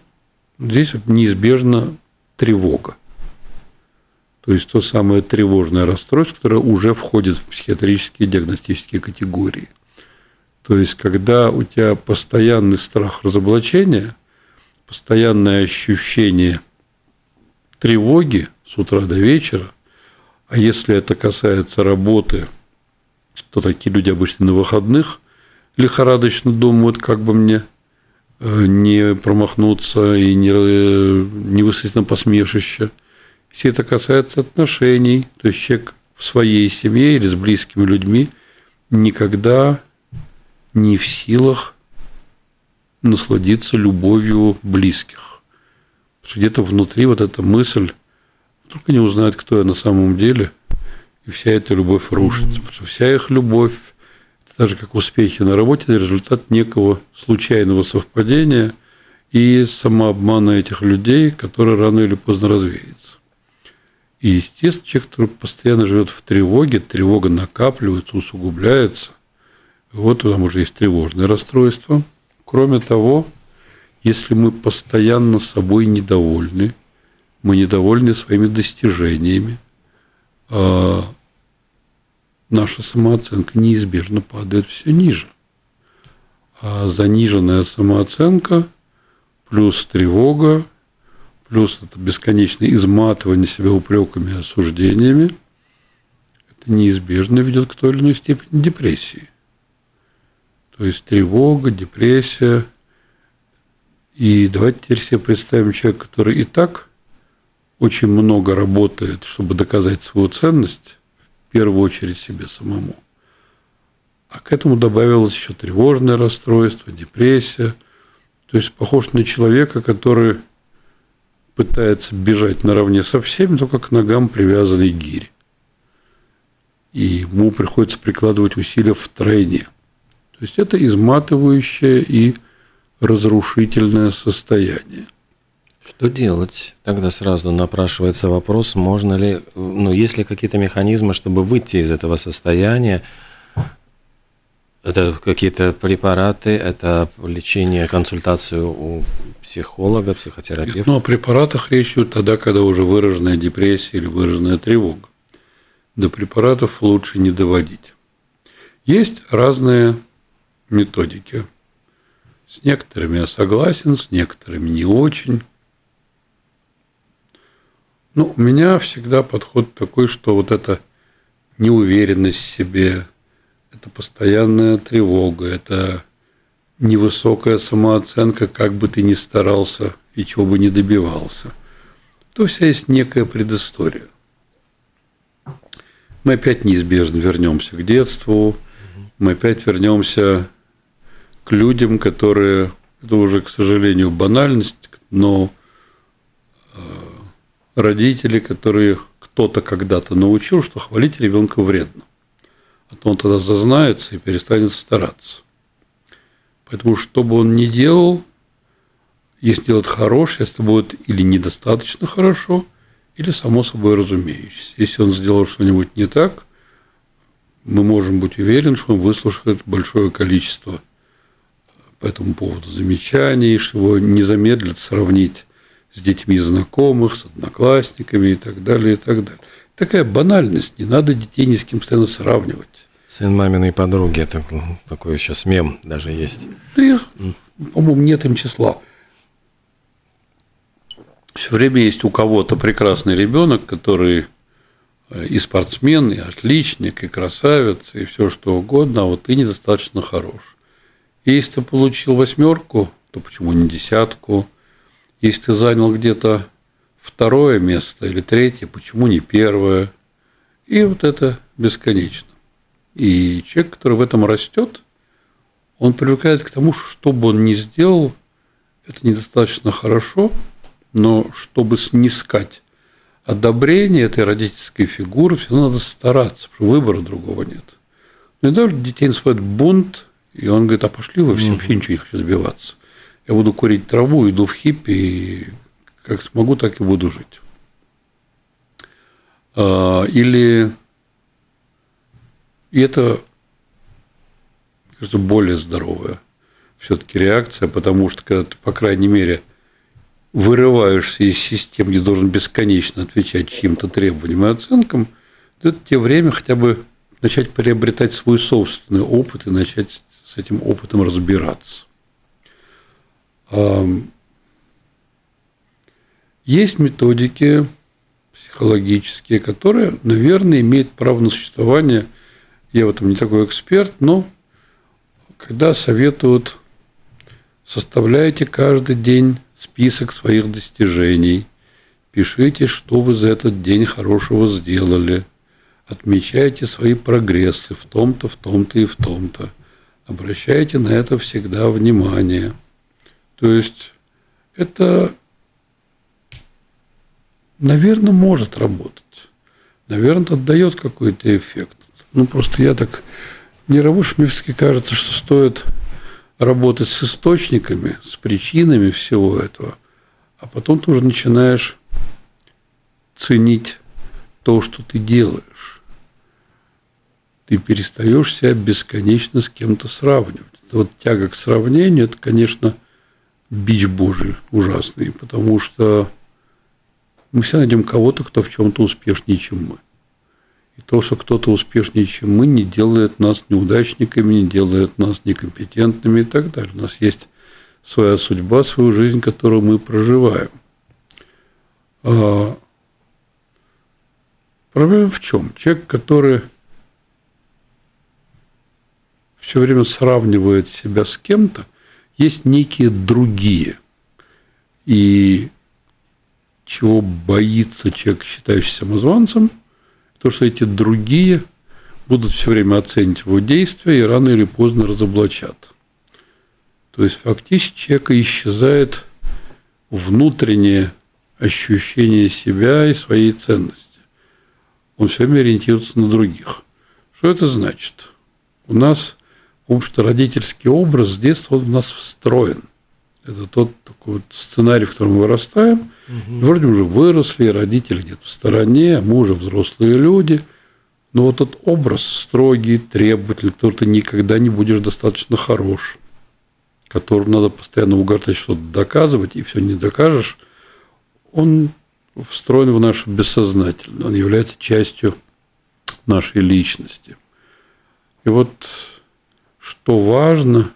Здесь 0.60 0.94
неизбежно 1.08 1.96
тревога. 2.38 2.96
То 4.42 4.54
есть 4.54 4.70
то 4.70 4.82
самое 4.82 5.22
тревожное 5.22 5.86
расстройство, 5.86 6.36
которое 6.36 6.62
уже 6.62 6.94
входит 6.94 7.38
в 7.38 7.44
психиатрические 7.44 8.28
диагностические 8.28 9.02
категории. 9.02 9.70
То 10.62 10.78
есть, 10.78 10.96
когда 10.96 11.50
у 11.50 11.64
тебя 11.64 11.96
постоянный 11.96 12.78
страх 12.78 13.24
разоблачения, 13.24 14.16
постоянное 14.86 15.64
ощущение 15.64 16.62
тревоги 17.80 18.48
с 18.66 18.78
утра 18.78 19.02
до 19.02 19.16
вечера, 19.16 19.72
а 20.48 20.58
если 20.58 20.96
это 20.96 21.16
касается 21.16 21.84
работы, 21.84 22.48
то 23.50 23.62
такие 23.62 23.94
люди 23.94 24.10
обычно 24.10 24.48
на 24.48 24.54
выходных 24.54 25.20
лихорадочно 25.78 26.52
думают, 26.52 26.98
как 26.98 27.20
бы 27.20 27.34
мне 27.34 27.64
Э, 28.46 28.66
не 28.66 29.16
промахнуться 29.16 30.16
и 30.16 30.36
не, 30.36 30.50
э, 30.52 31.26
не 31.34 31.64
высадить 31.64 31.96
на 31.96 32.04
посмешище. 32.04 32.90
Все 33.48 33.70
это 33.70 33.86
касается 33.86 34.42
отношений. 34.42 35.28
То 35.40 35.48
есть 35.48 35.60
человек 35.60 35.94
в 36.14 36.26
своей 36.26 36.68
семье 36.70 37.16
или 37.16 37.26
с 37.26 37.36
близкими 37.36 37.86
людьми 37.86 38.30
никогда 38.90 39.82
не 40.74 40.98
в 40.98 41.08
силах 41.08 41.74
насладиться 43.02 43.78
любовью 43.78 44.58
близких. 44.62 45.42
Потому 46.22 46.32
что 46.32 46.40
где-то 46.40 46.64
внутри 46.64 47.06
вот 47.06 47.22
эта 47.22 47.42
мысль, 47.42 47.94
вдруг 48.66 48.84
они 48.88 49.00
узнают, 49.00 49.38
кто 49.38 49.60
я 49.60 49.64
на 49.64 49.74
самом 49.74 50.18
деле, 50.18 50.52
и 51.26 51.32
вся 51.32 51.52
эта 51.52 51.74
любовь 51.74 52.12
рушится. 52.12 52.60
Потому 52.60 52.74
что 52.74 52.86
вся 52.86 53.14
их 53.14 53.30
любовь 53.30 53.74
так 54.58 54.70
же 54.70 54.76
как 54.76 54.94
успехи 54.96 55.42
на 55.42 55.56
работе, 55.56 55.84
это 55.84 55.94
результат 55.94 56.50
некого 56.50 57.00
случайного 57.16 57.84
совпадения 57.84 58.74
и 59.32 59.66
самообмана 59.66 60.52
этих 60.52 60.82
людей, 60.82 61.32
который 61.32 61.76
рано 61.76 62.02
или 62.02 62.14
поздно 62.14 62.50
развеется. 62.50 63.18
И, 64.20 64.30
естественно, 64.30 64.86
человек, 64.86 65.10
который 65.10 65.28
постоянно 65.28 65.86
живет 65.86 66.10
в 66.10 66.22
тревоге, 66.22 66.80
тревога 66.80 67.30
накапливается, 67.30 68.16
усугубляется. 68.16 69.12
Вот 69.92 70.22
там 70.22 70.44
уже 70.44 70.60
есть 70.60 70.76
тревожное 70.76 71.28
расстройство. 71.28 72.04
Кроме 72.46 72.80
того, 72.80 73.28
если 74.04 74.34
мы 74.34 74.52
постоянно 74.52 75.40
собой 75.40 75.88
недовольны, 75.88 76.74
мы 77.42 77.58
недовольны 77.58 78.14
своими 78.14 78.48
достижениями, 78.48 79.58
наша 82.50 82.82
самооценка 82.82 83.58
неизбежно 83.58 84.22
падает 84.22 84.68
все 84.68 84.92
ниже. 84.92 85.28
А 86.62 86.88
заниженная 86.88 87.64
самооценка 87.64 88.68
плюс 89.50 89.86
тревога, 89.86 90.64
плюс 91.48 91.80
это 91.82 92.00
бесконечное 92.00 92.70
изматывание 92.70 93.48
себя 93.48 93.72
упреками 93.72 94.32
и 94.32 94.38
осуждениями, 94.38 95.32
это 96.50 96.72
неизбежно 96.72 97.40
ведет 97.40 97.70
к 97.70 97.76
той 97.76 97.92
или 97.92 98.00
иной 98.00 98.16
степени 98.16 98.62
депрессии. 98.62 99.30
То 100.78 100.86
есть 100.86 101.04
тревога, 101.04 101.70
депрессия. 101.72 102.66
И 104.16 104.48
давайте 104.48 104.80
теперь 104.80 105.00
себе 105.00 105.20
представим 105.20 105.72
человека, 105.72 106.08
который 106.08 106.36
и 106.40 106.44
так 106.44 106.88
очень 107.84 108.08
много 108.08 108.56
работает, 108.56 109.26
чтобы 109.26 109.56
доказать 109.56 110.02
свою 110.02 110.30
ценность, 110.30 111.00
первую 111.54 111.82
очередь 111.82 112.18
себе 112.18 112.48
самому. 112.48 112.96
А 114.30 114.40
к 114.40 114.54
этому 114.54 114.78
добавилось 114.78 115.34
еще 115.34 115.54
тревожное 115.54 116.16
расстройство, 116.16 116.94
депрессия. 116.94 117.76
То 118.48 118.58
есть 118.58 118.72
похож 118.72 119.12
на 119.12 119.26
человека, 119.26 119.82
который 119.82 120.38
пытается 121.56 122.16
бежать 122.16 122.64
наравне 122.64 123.04
со 123.04 123.22
всеми, 123.22 123.58
только 123.58 123.80
к 123.80 123.92
ногам 123.92 124.30
привязанной 124.30 124.90
гири. 124.90 125.30
И 126.94 127.06
ему 127.06 127.52
приходится 127.52 128.00
прикладывать 128.00 128.56
усилия 128.56 128.94
в 128.94 129.08
тройне. 129.10 129.68
То 130.32 130.40
есть 130.40 130.58
это 130.58 130.84
изматывающее 130.84 132.02
и 132.02 132.36
разрушительное 133.02 134.12
состояние. 134.12 135.06
Что 135.86 136.08
делать? 136.10 136.76
Тогда 136.84 137.10
сразу 137.10 137.52
напрашивается 137.52 138.30
вопрос, 138.30 138.76
можно 138.76 139.16
ли, 139.16 139.42
ну, 139.56 139.92
есть 139.92 140.18
ли 140.18 140.24
какие-то 140.24 140.58
механизмы, 140.58 141.14
чтобы 141.14 141.44
выйти 141.44 141.78
из 141.78 141.92
этого 141.92 142.16
состояния? 142.16 143.04
Это 144.84 145.14
какие-то 145.24 145.72
препараты, 145.72 146.52
это 146.52 147.10
лечение, 147.22 147.88
консультацию 147.88 148.68
у 148.70 149.04
психолога, 149.42 150.14
психотерапевта? 150.14 150.84
Ну, 150.86 150.98
о 150.98 151.02
препаратах 151.02 151.72
речь 151.72 151.94
идет 151.94 152.12
тогда, 152.12 152.38
когда 152.38 152.62
уже 152.62 152.84
выраженная 152.84 153.38
депрессия 153.38 153.98
или 153.98 154.08
выраженная 154.08 154.58
тревога. 154.58 155.08
До 155.96 156.10
препаратов 156.10 156.82
лучше 156.82 157.20
не 157.20 157.32
доводить. 157.32 157.94
Есть 158.86 159.22
разные 159.30 159.96
методики. 160.70 161.46
С 162.48 162.64
некоторыми 162.64 163.20
я 163.20 163.28
согласен, 163.28 163.96
с 163.96 164.12
некоторыми 164.12 164.70
не 164.70 164.86
очень. 164.86 165.44
Ну, 168.16 168.32
у 168.38 168.42
меня 168.42 168.78
всегда 168.78 169.24
подход 169.24 169.74
такой, 169.74 170.08
что 170.08 170.36
вот 170.36 170.52
эта 170.52 170.80
неуверенность 171.58 172.40
в 172.40 172.56
себе, 172.58 173.08
это 173.72 173.90
постоянная 173.90 174.78
тревога, 174.78 175.48
это 175.48 176.04
невысокая 176.78 177.58
самооценка, 177.58 178.48
как 178.48 178.74
бы 178.74 178.88
ты 178.88 179.02
ни 179.02 179.14
старался 179.14 179.96
и 180.14 180.26
чего 180.26 180.46
бы 180.46 180.60
ни 180.60 180.70
добивался. 180.70 181.54
То 182.34 182.46
вся 182.46 182.68
есть 182.68 182.88
некая 182.88 183.26
предыстория. 183.26 184.08
Мы 186.24 186.34
опять 186.34 186.66
неизбежно 186.66 187.18
вернемся 187.18 187.76
к 187.76 187.84
детству, 187.84 188.56
мы 189.18 189.32
опять 189.32 189.66
вернемся 189.66 190.48
к 191.44 191.52
людям, 191.52 191.98
которые, 191.98 192.72
это 193.02 193.16
уже, 193.16 193.42
к 193.42 193.50
сожалению, 193.50 194.12
банальность, 194.12 194.90
но 195.10 195.52
э, 196.74 196.80
родители, 197.76 198.40
которые 198.40 198.98
кто-то 199.20 199.62
когда-то 199.62 200.16
научил, 200.16 200.62
что 200.62 200.80
хвалить 200.80 201.20
ребенка 201.20 201.62
вредно. 201.62 202.04
А 202.90 202.96
то 202.96 203.10
он 203.10 203.18
тогда 203.18 203.40
зазнается 203.40 204.16
и 204.16 204.20
перестанет 204.20 204.72
стараться. 204.72 205.42
Поэтому, 206.66 206.96
что 206.96 207.24
бы 207.24 207.38
он 207.38 207.56
ни 207.56 207.66
делал, 207.66 208.24
если 209.42 209.66
делать 209.66 209.88
хорошее, 209.88 210.48
это 210.50 210.64
будет 210.64 210.96
или 211.08 211.22
недостаточно 211.22 212.08
хорошо, 212.08 212.66
или 213.16 213.32
само 213.32 213.64
собой 213.64 213.96
разумеющееся. 213.96 214.74
Если 214.78 215.02
он 215.02 215.14
сделал 215.14 215.46
что-нибудь 215.46 215.96
не 215.96 216.08
так, 216.08 216.46
мы 217.64 217.84
можем 217.84 218.20
быть 218.20 218.38
уверены, 218.38 218.76
что 218.76 218.94
он 218.94 219.00
выслушает 219.00 219.62
большое 219.66 220.12
количество 220.12 220.82
по 222.00 222.08
этому 222.08 222.34
поводу 222.34 222.70
замечаний, 222.70 223.58
что 223.58 223.78
его 223.78 224.00
не 224.00 224.24
замедлят 224.24 224.78
сравнить 224.78 225.46
с 225.94 226.00
детьми 226.00 226.38
знакомых, 226.40 227.16
с 227.16 227.26
одноклассниками 227.26 228.30
и 228.30 228.36
так 228.36 228.64
далее, 228.64 228.94
и 228.94 228.98
так 228.98 229.24
далее. 229.24 229.42
Такая 229.76 230.04
банальность, 230.04 230.78
не 230.78 230.86
надо 230.86 231.14
детей 231.14 231.46
ни 231.46 231.56
с 231.56 231.64
кем 231.64 231.80
постоянно 231.80 232.08
сравнивать. 232.08 232.68
Сын 233.08 233.36
маминой 233.36 233.72
подруги, 233.72 234.22
это 234.22 234.44
такой 234.88 235.18
сейчас 235.18 235.46
мем 235.46 235.80
даже 235.84 236.12
есть. 236.12 236.48
Да 236.76 236.84
их, 236.84 237.08
по-моему, 237.74 238.02
нет 238.02 238.26
им 238.26 238.36
числа. 238.36 238.80
Все 241.36 241.52
время 241.52 241.82
есть 241.82 242.04
у 242.04 242.10
кого-то 242.10 242.56
прекрасный 242.56 243.16
ребенок, 243.16 243.66
который 243.66 244.26
э, 245.10 245.26
и 245.26 245.40
спортсмен, 245.40 246.12
и 246.12 246.18
отличник, 246.18 247.04
и 247.04 247.08
красавец, 247.08 247.94
и 247.94 248.06
все 248.06 248.30
что 248.30 248.56
угодно, 248.56 249.02
а 249.02 249.06
вот 249.06 249.24
ты 249.24 249.36
недостаточно 249.36 250.02
хорош. 250.02 250.56
И 251.26 251.32
если 251.32 251.54
ты 251.54 251.62
получил 251.62 252.16
восьмерку, 252.16 252.92
то 253.12 253.20
почему 253.20 253.54
не 253.54 253.68
десятку? 253.68 254.48
Если 255.24 255.42
ты 255.42 255.54
занял 255.56 255.92
где-то 255.92 256.48
второе 257.02 257.58
место 257.58 258.06
или 258.06 258.22
третье, 258.22 258.68
почему 258.68 259.08
не 259.08 259.20
первое? 259.20 259.92
И 260.68 260.84
вот 260.84 261.04
это 261.04 261.40
бесконечно. 261.58 262.30
И 262.94 263.44
человек, 263.48 263.74
который 263.74 263.98
в 263.98 264.02
этом 264.02 264.24
растет, 264.24 264.84
он 265.80 265.94
привыкает 265.94 266.44
к 266.44 266.52
тому, 266.52 266.74
что 266.74 266.88
что 266.88 267.12
бы 267.12 267.30
он 267.30 267.44
ни 267.44 267.56
сделал, 267.56 268.14
это 268.86 269.00
недостаточно 269.02 269.72
хорошо– 269.72 270.32
но 270.94 271.28
чтобы 271.34 271.78
снискать 271.78 272.62
одобрение 273.26 274.04
этой 274.04 274.24
родительской 274.24 274.86
фигуры, 274.86 275.36
все 275.36 275.56
надо 275.56 275.80
стараться, 275.80 276.50
потому 276.50 276.72
что 276.72 276.80
выбора 276.80 277.02
другого 277.02 277.44
нет. 277.44 277.78
Ну, 278.42 278.50
и 278.50 278.52
даже 278.52 278.76
детей 278.76 279.08
называют 279.08 279.40
бунт, 279.40 280.06
и 280.34 280.48
он 280.48 280.68
говорит, 280.68 280.84
а 280.84 280.90
пошли 280.90 281.24
вы 281.24 281.36
все, 281.36 281.52
вообще 281.52 281.76
ничего 281.76 281.94
не 281.94 281.98
хочу 281.98 282.18
добиваться. 282.18 282.76
Я 283.28 283.34
буду 283.34 283.54
курить 283.54 283.88
траву, 283.88 284.30
иду 284.30 284.46
в 284.46 284.54
хиппи, 284.54 284.92
и 284.92 285.48
как 286.04 286.22
смогу, 286.22 286.56
так 286.56 286.80
и 286.80 286.84
буду 286.84 287.10
жить. 287.10 287.42
А, 289.56 290.04
или 290.06 290.72
и 292.72 292.82
это, 292.82 293.22
мне 294.88 294.98
кажется, 294.98 295.20
более 295.20 295.58
здоровая 295.58 296.20
все-таки 296.80 297.20
реакция, 297.20 297.70
потому 297.70 298.10
что 298.10 298.24
когда 298.24 298.44
ты, 298.44 298.58
по 298.62 298.72
крайней 298.72 299.08
мере, 299.08 299.42
вырываешься 300.34 301.24
из 301.24 301.38
системы, 301.38 301.92
где 301.92 302.02
должен 302.02 302.30
бесконечно 302.30 303.04
отвечать 303.04 303.48
чьим-то 303.48 303.88
требованиям 303.88 304.46
и 304.46 304.50
оценкам, 304.50 305.08
то 305.62 305.70
это 305.70 305.78
тебе 305.86 306.00
время 306.00 306.32
хотя 306.32 306.56
бы 306.56 306.84
начать 307.22 307.52
приобретать 307.52 308.12
свой 308.12 308.40
собственный 308.40 309.02
опыт 309.02 309.46
и 309.46 309.52
начать 309.52 310.04
с 310.26 310.38
этим 310.38 310.60
опытом 310.64 311.04
разбираться. 311.04 311.86
Есть 316.46 316.80
методики 316.80 317.66
психологические, 318.34 319.40
которые, 319.40 319.98
наверное, 320.04 320.62
имеют 320.62 320.92
право 320.92 321.20
на 321.20 321.30
существование. 321.30 322.06
Я 322.72 322.86
в 322.86 322.90
этом 322.90 323.10
не 323.10 323.16
такой 323.16 323.46
эксперт, 323.46 323.94
но 324.00 324.26
когда 325.38 325.74
советуют, 325.74 326.58
составляйте 327.66 328.46
каждый 328.46 328.96
день 328.96 329.38
список 329.58 330.12
своих 330.12 330.52
достижений, 330.52 331.46
пишите, 332.12 332.68
что 332.68 333.02
вы 333.02 333.14
за 333.14 333.30
этот 333.30 333.64
день 333.64 333.86
хорошего 333.86 334.48
сделали, 334.48 335.26
отмечайте 335.88 336.66
свои 336.66 336.94
прогрессы 336.94 337.74
в 337.74 337.86
том-то, 337.86 338.28
в 338.28 338.36
том-то 338.36 338.80
и 338.80 338.86
в 338.86 338.96
том-то. 338.96 339.50
Обращайте 340.06 340.80
на 340.80 340.90
это 340.90 341.18
всегда 341.18 341.70
внимание. 341.70 342.54
То 343.36 343.52
есть 343.52 343.94
это, 344.56 345.14
наверное, 347.60 348.14
может 348.14 348.58
работать. 348.58 349.30
Наверное, 349.88 350.24
это 350.24 350.38
дает 350.38 350.76
какой-то 350.76 351.36
эффект. 351.36 351.78
Ну, 352.14 352.26
просто 352.26 352.64
я 352.64 352.74
так 352.74 353.04
не 353.68 353.82
работаю, 353.82 354.16
мне 354.18 354.28
все-таки 354.28 354.54
кажется, 354.54 354.96
что 354.96 355.14
стоит 355.14 355.66
работать 356.38 356.90
с 356.90 357.04
источниками, 357.04 357.98
с 358.04 358.16
причинами 358.16 358.92
всего 358.92 359.40
этого, 359.40 359.78
а 360.40 360.48
потом 360.48 360.80
ты 360.80 360.92
уже 360.92 361.04
начинаешь 361.04 361.78
ценить 363.16 363.80
то, 364.44 364.62
что 364.62 364.84
ты 364.84 365.00
делаешь. 365.00 365.82
Ты 367.46 367.58
перестаешь 367.58 368.34
себя 368.34 368.54
бесконечно 368.54 369.42
с 369.42 369.50
кем-то 369.50 369.88
сравнивать. 369.88 370.48
Вот 370.72 370.90
тяга 370.98 371.30
к 371.30 371.36
сравнению, 371.36 372.06
это, 372.06 372.18
конечно, 372.18 372.76
бич 373.50 373.88
Божий 373.88 374.36
ужасный, 374.52 375.12
потому 375.12 375.60
что 375.60 376.10
мы 377.32 377.42
все 377.42 377.58
найдем 377.58 377.84
кого-то, 377.84 378.24
кто 378.24 378.44
в 378.44 378.50
чем-то 378.50 378.84
успешнее, 378.84 379.38
чем 379.38 379.66
мы. 379.66 379.78
И 380.78 380.82
то, 380.82 381.02
что 381.02 381.16
кто-то 381.16 381.52
успешнее, 381.52 382.06
чем 382.06 382.36
мы, 382.36 382.48
не 382.48 382.64
делает 382.64 383.20
нас 383.20 383.44
неудачниками, 383.50 384.34
не 384.36 384.48
делает 384.48 384.98
нас 384.98 385.22
некомпетентными 385.24 386.22
и 386.22 386.24
так 386.24 386.52
далее. 386.52 386.72
У 386.74 386.82
нас 386.82 386.98
есть 387.00 387.28
своя 387.84 388.18
судьба, 388.18 388.64
свою 388.64 388.92
жизнь, 388.92 389.22
которую 389.22 389.62
мы 389.62 389.78
проживаем. 389.78 390.50
А 392.02 392.58
проблема 394.72 395.10
в 395.10 395.20
чем? 395.20 395.54
Человек, 395.56 395.86
который 395.86 396.42
все 399.40 399.60
время 399.60 399.84
сравнивает 399.84 400.68
себя 400.68 401.06
с 401.06 401.18
кем-то, 401.18 401.68
есть 402.18 402.46
некие 402.46 402.90
другие. 402.90 403.80
И 404.86 405.50
чего 406.66 407.02
боится 407.02 407.92
человек, 407.92 408.24
считающийся 408.24 408.80
самозванцем– 408.80 409.52
то, 410.24 410.30
что 410.30 410.46
эти 410.46 410.64
другие 410.64 411.44
будут 412.08 412.32
все 412.32 412.52
время 412.52 412.78
оценивать 412.78 413.26
его 413.26 413.40
действия 413.40 414.00
и 414.00 414.04
рано 414.04 414.30
или 414.30 414.46
поздно 414.46 414.86
разоблачат. 414.86 415.74
То 416.96 417.04
есть 417.04 417.18
фактически 417.18 417.78
человека 417.78 418.22
исчезает 418.22 419.04
внутреннее 419.90 420.94
ощущение 421.40 422.30
себя 422.30 422.90
и 422.90 422.94
своей 422.94 423.34
ценности. 423.34 424.00
Он 424.96 425.10
все 425.10 425.26
время 425.26 425.42
ориентируется 425.42 426.00
на 426.00 426.08
других. 426.08 426.62
Что 427.14 427.30
это 427.30 427.48
значит? 427.48 428.12
У 428.68 428.74
нас, 428.74 429.18
в 429.68 429.74
общем-то, 429.74 430.04
родительский 430.04 430.70
образ 430.70 431.10
с 431.10 431.18
детства 431.18 431.56
он 431.56 431.62
в 431.62 431.70
нас 431.70 431.92
встроен. 431.92 432.64
Это 433.26 433.48
тот 433.48 433.72
такой 433.84 434.16
вот 434.16 434.24
сценарий, 434.32 434.86
в 434.86 434.92
котором 434.92 435.14
мы 435.14 435.20
вырастаем. 435.22 435.92
Угу. 436.08 436.40
Вроде 436.46 436.66
уже 436.66 436.84
выросли, 436.84 437.48
родители 437.48 438.02
где-то 438.02 438.26
в 438.26 438.30
стороне, 438.30 438.98
а 438.98 439.02
мы 439.02 439.16
уже 439.16 439.34
взрослые 439.34 439.94
люди. 439.94 440.42
Но 441.14 441.24
вот 441.28 441.36
этот 441.36 441.58
образ 441.64 442.06
строгий, 442.06 442.80
требовательный, 442.80 443.54
который 443.54 443.76
ты 443.76 443.86
никогда 443.86 444.40
не 444.40 444.50
будешь 444.50 444.80
достаточно 444.80 445.38
хорош, 445.38 445.98
которому 446.88 447.32
надо 447.32 447.50
постоянно 447.50 447.98
угортать 447.98 448.36
что-то 448.36 448.60
доказывать, 448.60 449.36
и 449.36 449.44
все 449.44 449.60
не 449.60 449.76
докажешь, 449.76 450.38
он 451.32 451.70
встроен 452.30 452.72
в 452.72 452.80
наше 452.80 453.10
бессознательное, 453.10 454.08
он 454.08 454.16
является 454.16 454.56
частью 454.58 455.16
нашей 456.06 456.42
личности. 456.42 457.16
И 458.26 458.30
вот 458.30 458.68
что 459.64 459.98
важно, 459.98 460.72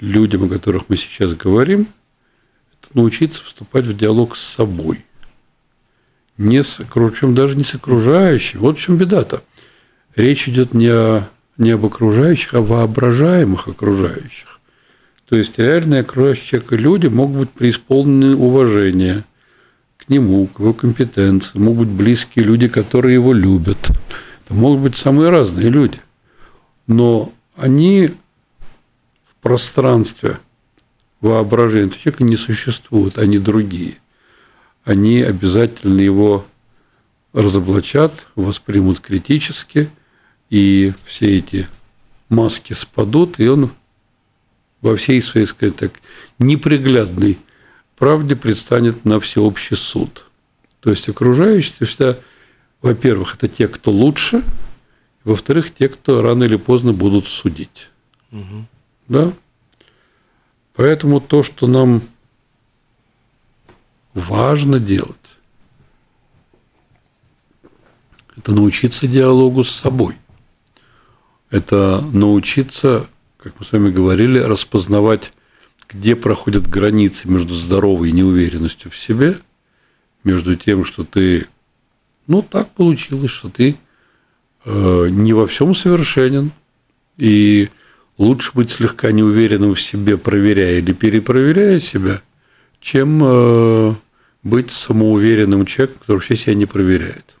людям, 0.00 0.44
о 0.44 0.48
которых 0.48 0.88
мы 0.88 0.96
сейчас 0.96 1.32
говорим, 1.34 1.86
это 2.72 2.98
научиться 2.98 3.44
вступать 3.44 3.86
в 3.86 3.96
диалог 3.96 4.36
с 4.36 4.42
собой. 4.42 5.04
не 6.36 6.64
с, 6.64 6.80
причем 6.92 7.36
даже 7.36 7.54
не 7.54 7.62
с 7.62 7.76
окружающими. 7.76 8.58
Вот 8.58 8.76
в 8.76 8.80
чем 8.80 8.96
беда-то. 8.96 9.44
Речь 10.16 10.48
идет 10.48 10.74
не, 10.74 10.88
о, 10.88 11.28
не 11.56 11.70
об 11.70 11.86
окружающих, 11.86 12.54
а 12.54 12.58
о 12.58 12.62
воображаемых 12.62 13.68
окружающих. 13.68 14.58
То 15.28 15.36
есть 15.36 15.56
реальные 15.56 16.00
окружающие 16.00 16.46
человека 16.46 16.74
люди 16.74 17.06
могут 17.06 17.38
быть 17.38 17.50
преисполнены 17.50 18.34
уважения 18.34 19.24
к 19.98 20.08
нему, 20.08 20.48
к 20.48 20.58
его 20.58 20.72
компетенции, 20.72 21.58
могут 21.60 21.86
быть 21.86 21.96
близкие 21.96 22.44
люди, 22.44 22.66
которые 22.66 23.14
его 23.14 23.32
любят. 23.32 23.78
Это 24.44 24.54
могут 24.54 24.80
быть 24.80 24.96
самые 24.96 25.30
разные 25.30 25.70
люди. 25.70 26.00
Но 26.86 27.32
они 27.56 28.10
в 29.24 29.34
пространстве 29.42 30.38
воображения 31.20 31.86
этого 31.86 32.00
человека 32.00 32.24
не 32.24 32.36
существуют, 32.36 33.18
они 33.18 33.38
другие. 33.38 33.98
Они 34.84 35.22
обязательно 35.22 36.00
его 36.00 36.44
разоблачат, 37.32 38.28
воспримут 38.34 39.00
критически, 39.00 39.90
и 40.50 40.92
все 41.04 41.38
эти 41.38 41.68
маски 42.28 42.74
спадут, 42.74 43.40
и 43.40 43.48
он 43.48 43.70
во 44.82 44.96
всей 44.96 45.22
своей, 45.22 45.46
сказать 45.46 45.76
так, 45.76 45.92
неприглядной 46.38 47.38
правде 47.96 48.36
предстанет 48.36 49.04
на 49.04 49.18
всеобщий 49.18 49.76
суд. 49.76 50.26
То 50.80 50.90
есть 50.90 51.08
окружающие 51.08 51.86
всегда, 51.86 52.18
во-первых, 52.82 53.36
это 53.36 53.48
те, 53.48 53.66
кто 53.66 53.90
лучше, 53.90 54.44
во-вторых, 55.24 55.72
те, 55.74 55.88
кто 55.88 56.20
рано 56.22 56.44
или 56.44 56.56
поздно 56.56 56.92
будут 56.92 57.26
судить. 57.26 57.88
Угу. 58.30 58.66
Да? 59.08 59.32
Поэтому 60.74 61.20
то, 61.20 61.42
что 61.42 61.66
нам 61.66 62.02
важно 64.12 64.78
делать, 64.78 65.16
это 68.36 68.52
научиться 68.52 69.06
диалогу 69.06 69.64
с 69.64 69.70
собой. 69.70 70.16
Это 71.50 72.00
научиться, 72.12 73.08
как 73.38 73.58
мы 73.58 73.64
с 73.64 73.72
вами 73.72 73.90
говорили, 73.90 74.40
распознавать, 74.40 75.32
где 75.88 76.16
проходят 76.16 76.66
границы 76.66 77.28
между 77.28 77.54
здоровой 77.54 78.10
неуверенностью 78.10 78.90
в 78.90 78.96
себе, 78.96 79.38
между 80.24 80.56
тем, 80.56 80.84
что 80.84 81.04
ты, 81.04 81.46
ну, 82.26 82.42
так 82.42 82.70
получилось, 82.70 83.30
что 83.30 83.48
ты 83.48 83.76
не 84.66 85.32
во 85.32 85.46
всем 85.46 85.74
совершенен, 85.74 86.52
и 87.16 87.68
лучше 88.18 88.52
быть 88.54 88.70
слегка 88.70 89.12
неуверенным 89.12 89.74
в 89.74 89.80
себе, 89.80 90.16
проверяя 90.16 90.78
или 90.78 90.92
перепроверяя 90.92 91.78
себя, 91.80 92.22
чем 92.80 93.20
э, 93.22 93.94
быть 94.42 94.70
самоуверенным 94.70 95.66
человеком, 95.66 96.00
который 96.00 96.16
вообще 96.16 96.36
себя 96.36 96.54
не 96.54 96.66
проверяет. 96.66 97.36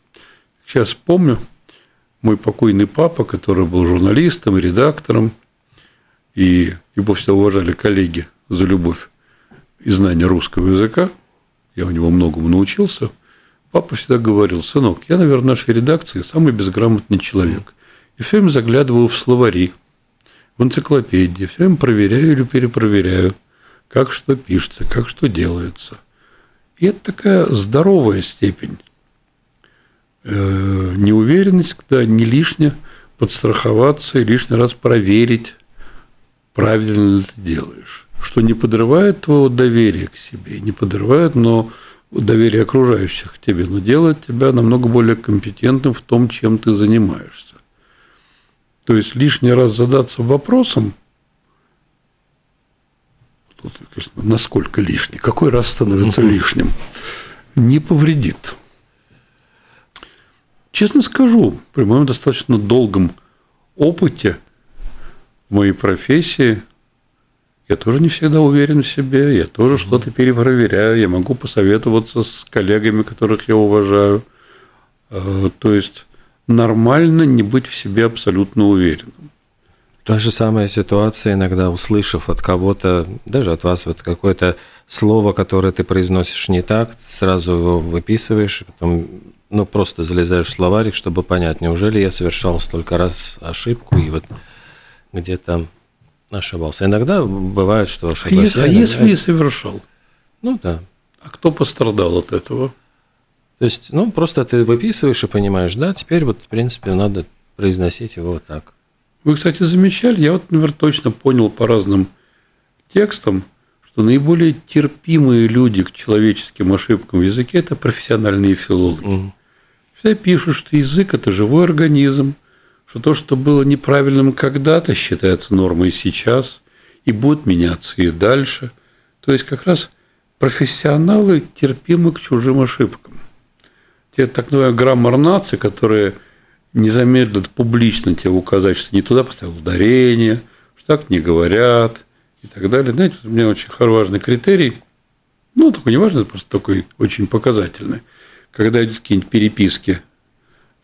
Сейчас 0.66 0.94
помню, 0.94 1.38
мой 2.22 2.36
покойный 2.36 2.86
папа, 2.86 3.24
который 3.24 3.66
был 3.66 3.84
журналистом 3.84 4.58
редактором, 4.58 5.32
и 6.34 6.74
его 6.96 7.14
всегда 7.14 7.34
уважали 7.34 7.72
коллеги 7.72 8.26
за 8.48 8.64
любовь 8.64 9.08
и 9.80 9.90
знание 9.90 10.26
русского 10.26 10.68
языка, 10.68 11.10
я 11.76 11.86
у 11.86 11.90
него 11.90 12.10
многому 12.10 12.48
научился, 12.48 13.10
папа 13.74 13.96
всегда 13.96 14.18
говорил, 14.18 14.62
сынок, 14.62 15.00
я, 15.08 15.18
наверное, 15.18 15.42
в 15.42 15.46
нашей 15.46 15.74
редакции 15.74 16.22
самый 16.22 16.52
безграмотный 16.52 17.18
человек. 17.18 17.74
И 18.16 18.22
все 18.22 18.36
время 18.36 18.50
заглядываю 18.50 19.08
в 19.08 19.16
словари, 19.16 19.72
в 20.56 20.62
энциклопедии, 20.62 21.46
все 21.46 21.64
время 21.64 21.74
проверяю 21.74 22.30
или 22.30 22.44
перепроверяю, 22.44 23.34
как 23.88 24.12
что 24.12 24.36
пишется, 24.36 24.84
как 24.84 25.08
что 25.08 25.28
делается. 25.28 25.98
И 26.78 26.86
это 26.86 27.12
такая 27.12 27.46
здоровая 27.46 28.22
степень. 28.22 28.78
Э, 30.22 30.92
неуверенность, 30.94 31.74
когда 31.74 32.04
не 32.04 32.24
лишне 32.24 32.76
подстраховаться 33.18 34.20
и 34.20 34.24
лишний 34.24 34.56
раз 34.56 34.72
проверить, 34.72 35.56
правильно 36.52 37.18
ли 37.18 37.24
ты 37.24 37.40
делаешь. 37.40 38.06
Что 38.22 38.40
не 38.40 38.54
подрывает 38.54 39.22
твоего 39.22 39.48
доверия 39.48 40.06
к 40.06 40.16
себе, 40.16 40.60
не 40.60 40.70
подрывает, 40.70 41.34
но 41.34 41.72
доверие 42.20 42.62
окружающих 42.62 43.34
к 43.34 43.38
тебе, 43.38 43.66
но 43.66 43.78
делает 43.78 44.26
тебя 44.26 44.52
намного 44.52 44.88
более 44.88 45.16
компетентным 45.16 45.92
в 45.92 46.00
том, 46.00 46.28
чем 46.28 46.58
ты 46.58 46.74
занимаешься. 46.74 47.56
То 48.84 48.94
есть 48.94 49.14
лишний 49.14 49.52
раз 49.52 49.76
задаться 49.76 50.22
вопросом, 50.22 50.94
тут, 53.56 53.72
конечно, 53.92 54.22
насколько 54.22 54.80
лишний, 54.80 55.18
какой 55.18 55.50
раз 55.50 55.68
становится 55.68 56.20
лишним, 56.22 56.70
не 57.54 57.78
повредит. 57.78 58.56
Честно 60.70 61.02
скажу, 61.02 61.60
при 61.72 61.84
моем 61.84 62.04
достаточно 62.04 62.58
долгом 62.58 63.12
опыте 63.76 64.38
в 65.48 65.54
моей 65.54 65.72
профессии 65.72 66.62
я 67.68 67.76
тоже 67.76 68.00
не 68.00 68.08
всегда 68.08 68.40
уверен 68.40 68.82
в 68.82 68.86
себе, 68.86 69.38
я 69.38 69.44
тоже 69.44 69.78
что-то 69.78 70.10
перепроверяю, 70.10 70.98
я 70.98 71.08
могу 71.08 71.34
посоветоваться 71.34 72.22
с 72.22 72.46
коллегами, 72.48 73.02
которых 73.02 73.48
я 73.48 73.56
уважаю. 73.56 74.22
Э, 75.10 75.50
то 75.58 75.72
есть 75.72 76.06
нормально 76.46 77.22
не 77.22 77.42
быть 77.42 77.66
в 77.66 77.74
себе 77.74 78.04
абсолютно 78.04 78.68
уверенным. 78.68 79.30
Та 80.04 80.18
же 80.18 80.30
самая 80.30 80.68
ситуация, 80.68 81.32
иногда 81.32 81.70
услышав 81.70 82.28
от 82.28 82.42
кого-то, 82.42 83.06
даже 83.24 83.52
от 83.52 83.64
вас, 83.64 83.86
вот 83.86 84.02
какое-то 84.02 84.56
слово, 84.86 85.32
которое 85.32 85.72
ты 85.72 85.82
произносишь 85.82 86.50
не 86.50 86.60
так, 86.60 86.94
сразу 86.98 87.52
его 87.52 87.80
выписываешь, 87.80 88.64
потом 88.66 89.08
ну, 89.48 89.64
просто 89.64 90.02
залезаешь 90.02 90.48
в 90.48 90.50
словарик, 90.50 90.94
чтобы 90.94 91.22
понять, 91.22 91.62
неужели 91.62 92.00
я 92.00 92.10
совершал 92.10 92.60
столько 92.60 92.98
раз 92.98 93.38
ошибку 93.40 93.96
и 93.96 94.10
вот 94.10 94.24
где-то 95.14 95.66
ошибался. 96.30 96.86
Иногда 96.86 97.22
бывает, 97.22 97.88
что 97.88 98.10
ошибаюсь. 98.10 98.56
А, 98.56 98.66
если, 98.66 98.76
а 98.76 98.80
если 98.80 99.08
я 99.08 99.16
совершал? 99.16 99.82
Ну 100.42 100.58
да. 100.62 100.80
А 101.22 101.30
кто 101.30 101.50
пострадал 101.50 102.18
от 102.18 102.32
этого? 102.32 102.74
То 103.58 103.64
есть, 103.64 103.92
ну, 103.92 104.10
просто 104.10 104.44
ты 104.44 104.64
выписываешь 104.64 105.22
и 105.22 105.26
понимаешь, 105.26 105.74
да, 105.74 105.94
теперь 105.94 106.24
вот, 106.24 106.38
в 106.42 106.48
принципе, 106.48 106.92
надо 106.92 107.24
произносить 107.56 108.16
его 108.16 108.32
вот 108.32 108.44
так. 108.44 108.74
Вы, 109.22 109.36
кстати, 109.36 109.62
замечали, 109.62 110.20
я 110.20 110.32
вот, 110.32 110.50
например, 110.50 110.72
точно 110.72 111.10
понял 111.10 111.48
по 111.48 111.66
разным 111.66 112.08
текстам, 112.92 113.44
что 113.86 114.02
наиболее 114.02 114.54
терпимые 114.66 115.48
люди 115.48 115.82
к 115.82 115.92
человеческим 115.92 116.72
ошибкам 116.72 117.20
в 117.20 117.22
языке– 117.22 117.58
это 117.60 117.76
профессиональные 117.76 118.54
филологи. 118.54 119.06
Угу. 119.06 119.34
Всегда 119.94 120.14
пишут, 120.16 120.56
что 120.56 120.76
язык– 120.76 121.14
это 121.14 121.30
живой 121.30 121.64
организм, 121.64 122.34
что 122.86 123.00
то, 123.00 123.14
что 123.14 123.36
было 123.36 123.62
неправильным 123.62 124.32
когда-то, 124.32 124.94
считается 124.94 125.54
нормой 125.54 125.92
сейчас 125.92 126.62
и 127.04 127.12
будет 127.12 127.46
меняться 127.46 127.94
и 128.02 128.10
дальше. 128.10 128.70
То 129.20 129.32
есть, 129.32 129.44
как 129.44 129.64
раз 129.64 129.90
профессионалы 130.38 131.42
терпимы 131.54 132.12
к 132.12 132.20
чужим 132.20 132.60
ошибкам 132.60 133.14
те 134.16 134.26
так 134.26 134.46
называемые 134.46 134.76
граммар 134.76 135.16
нации, 135.16 135.56
которые 135.56 136.14
не 136.72 136.90
замедлят 136.90 137.50
публично 137.50 138.14
тебе 138.14 138.30
указать, 138.30 138.76
что 138.76 138.94
не 138.94 139.02
туда 139.02 139.24
поставил 139.24 139.56
ударение, 139.56 140.40
что 140.76 140.96
так 140.96 141.10
не 141.10 141.20
говорят 141.20 142.04
и 142.42 142.46
так 142.46 142.68
далее. 142.70 142.92
Знаете, 142.92 143.16
у 143.24 143.28
меня 143.28 143.48
очень 143.48 143.70
важный 143.78 144.20
критерий, 144.20 144.74
ну, 145.54 145.70
такой 145.70 145.92
не 145.92 145.98
важный, 145.98 146.24
просто 146.24 146.48
такой 146.48 146.86
очень 146.98 147.26
показательный. 147.26 148.02
Когда 148.50 148.84
идут 148.84 149.00
какие-нибудь 149.00 149.30
переписки 149.30 150.00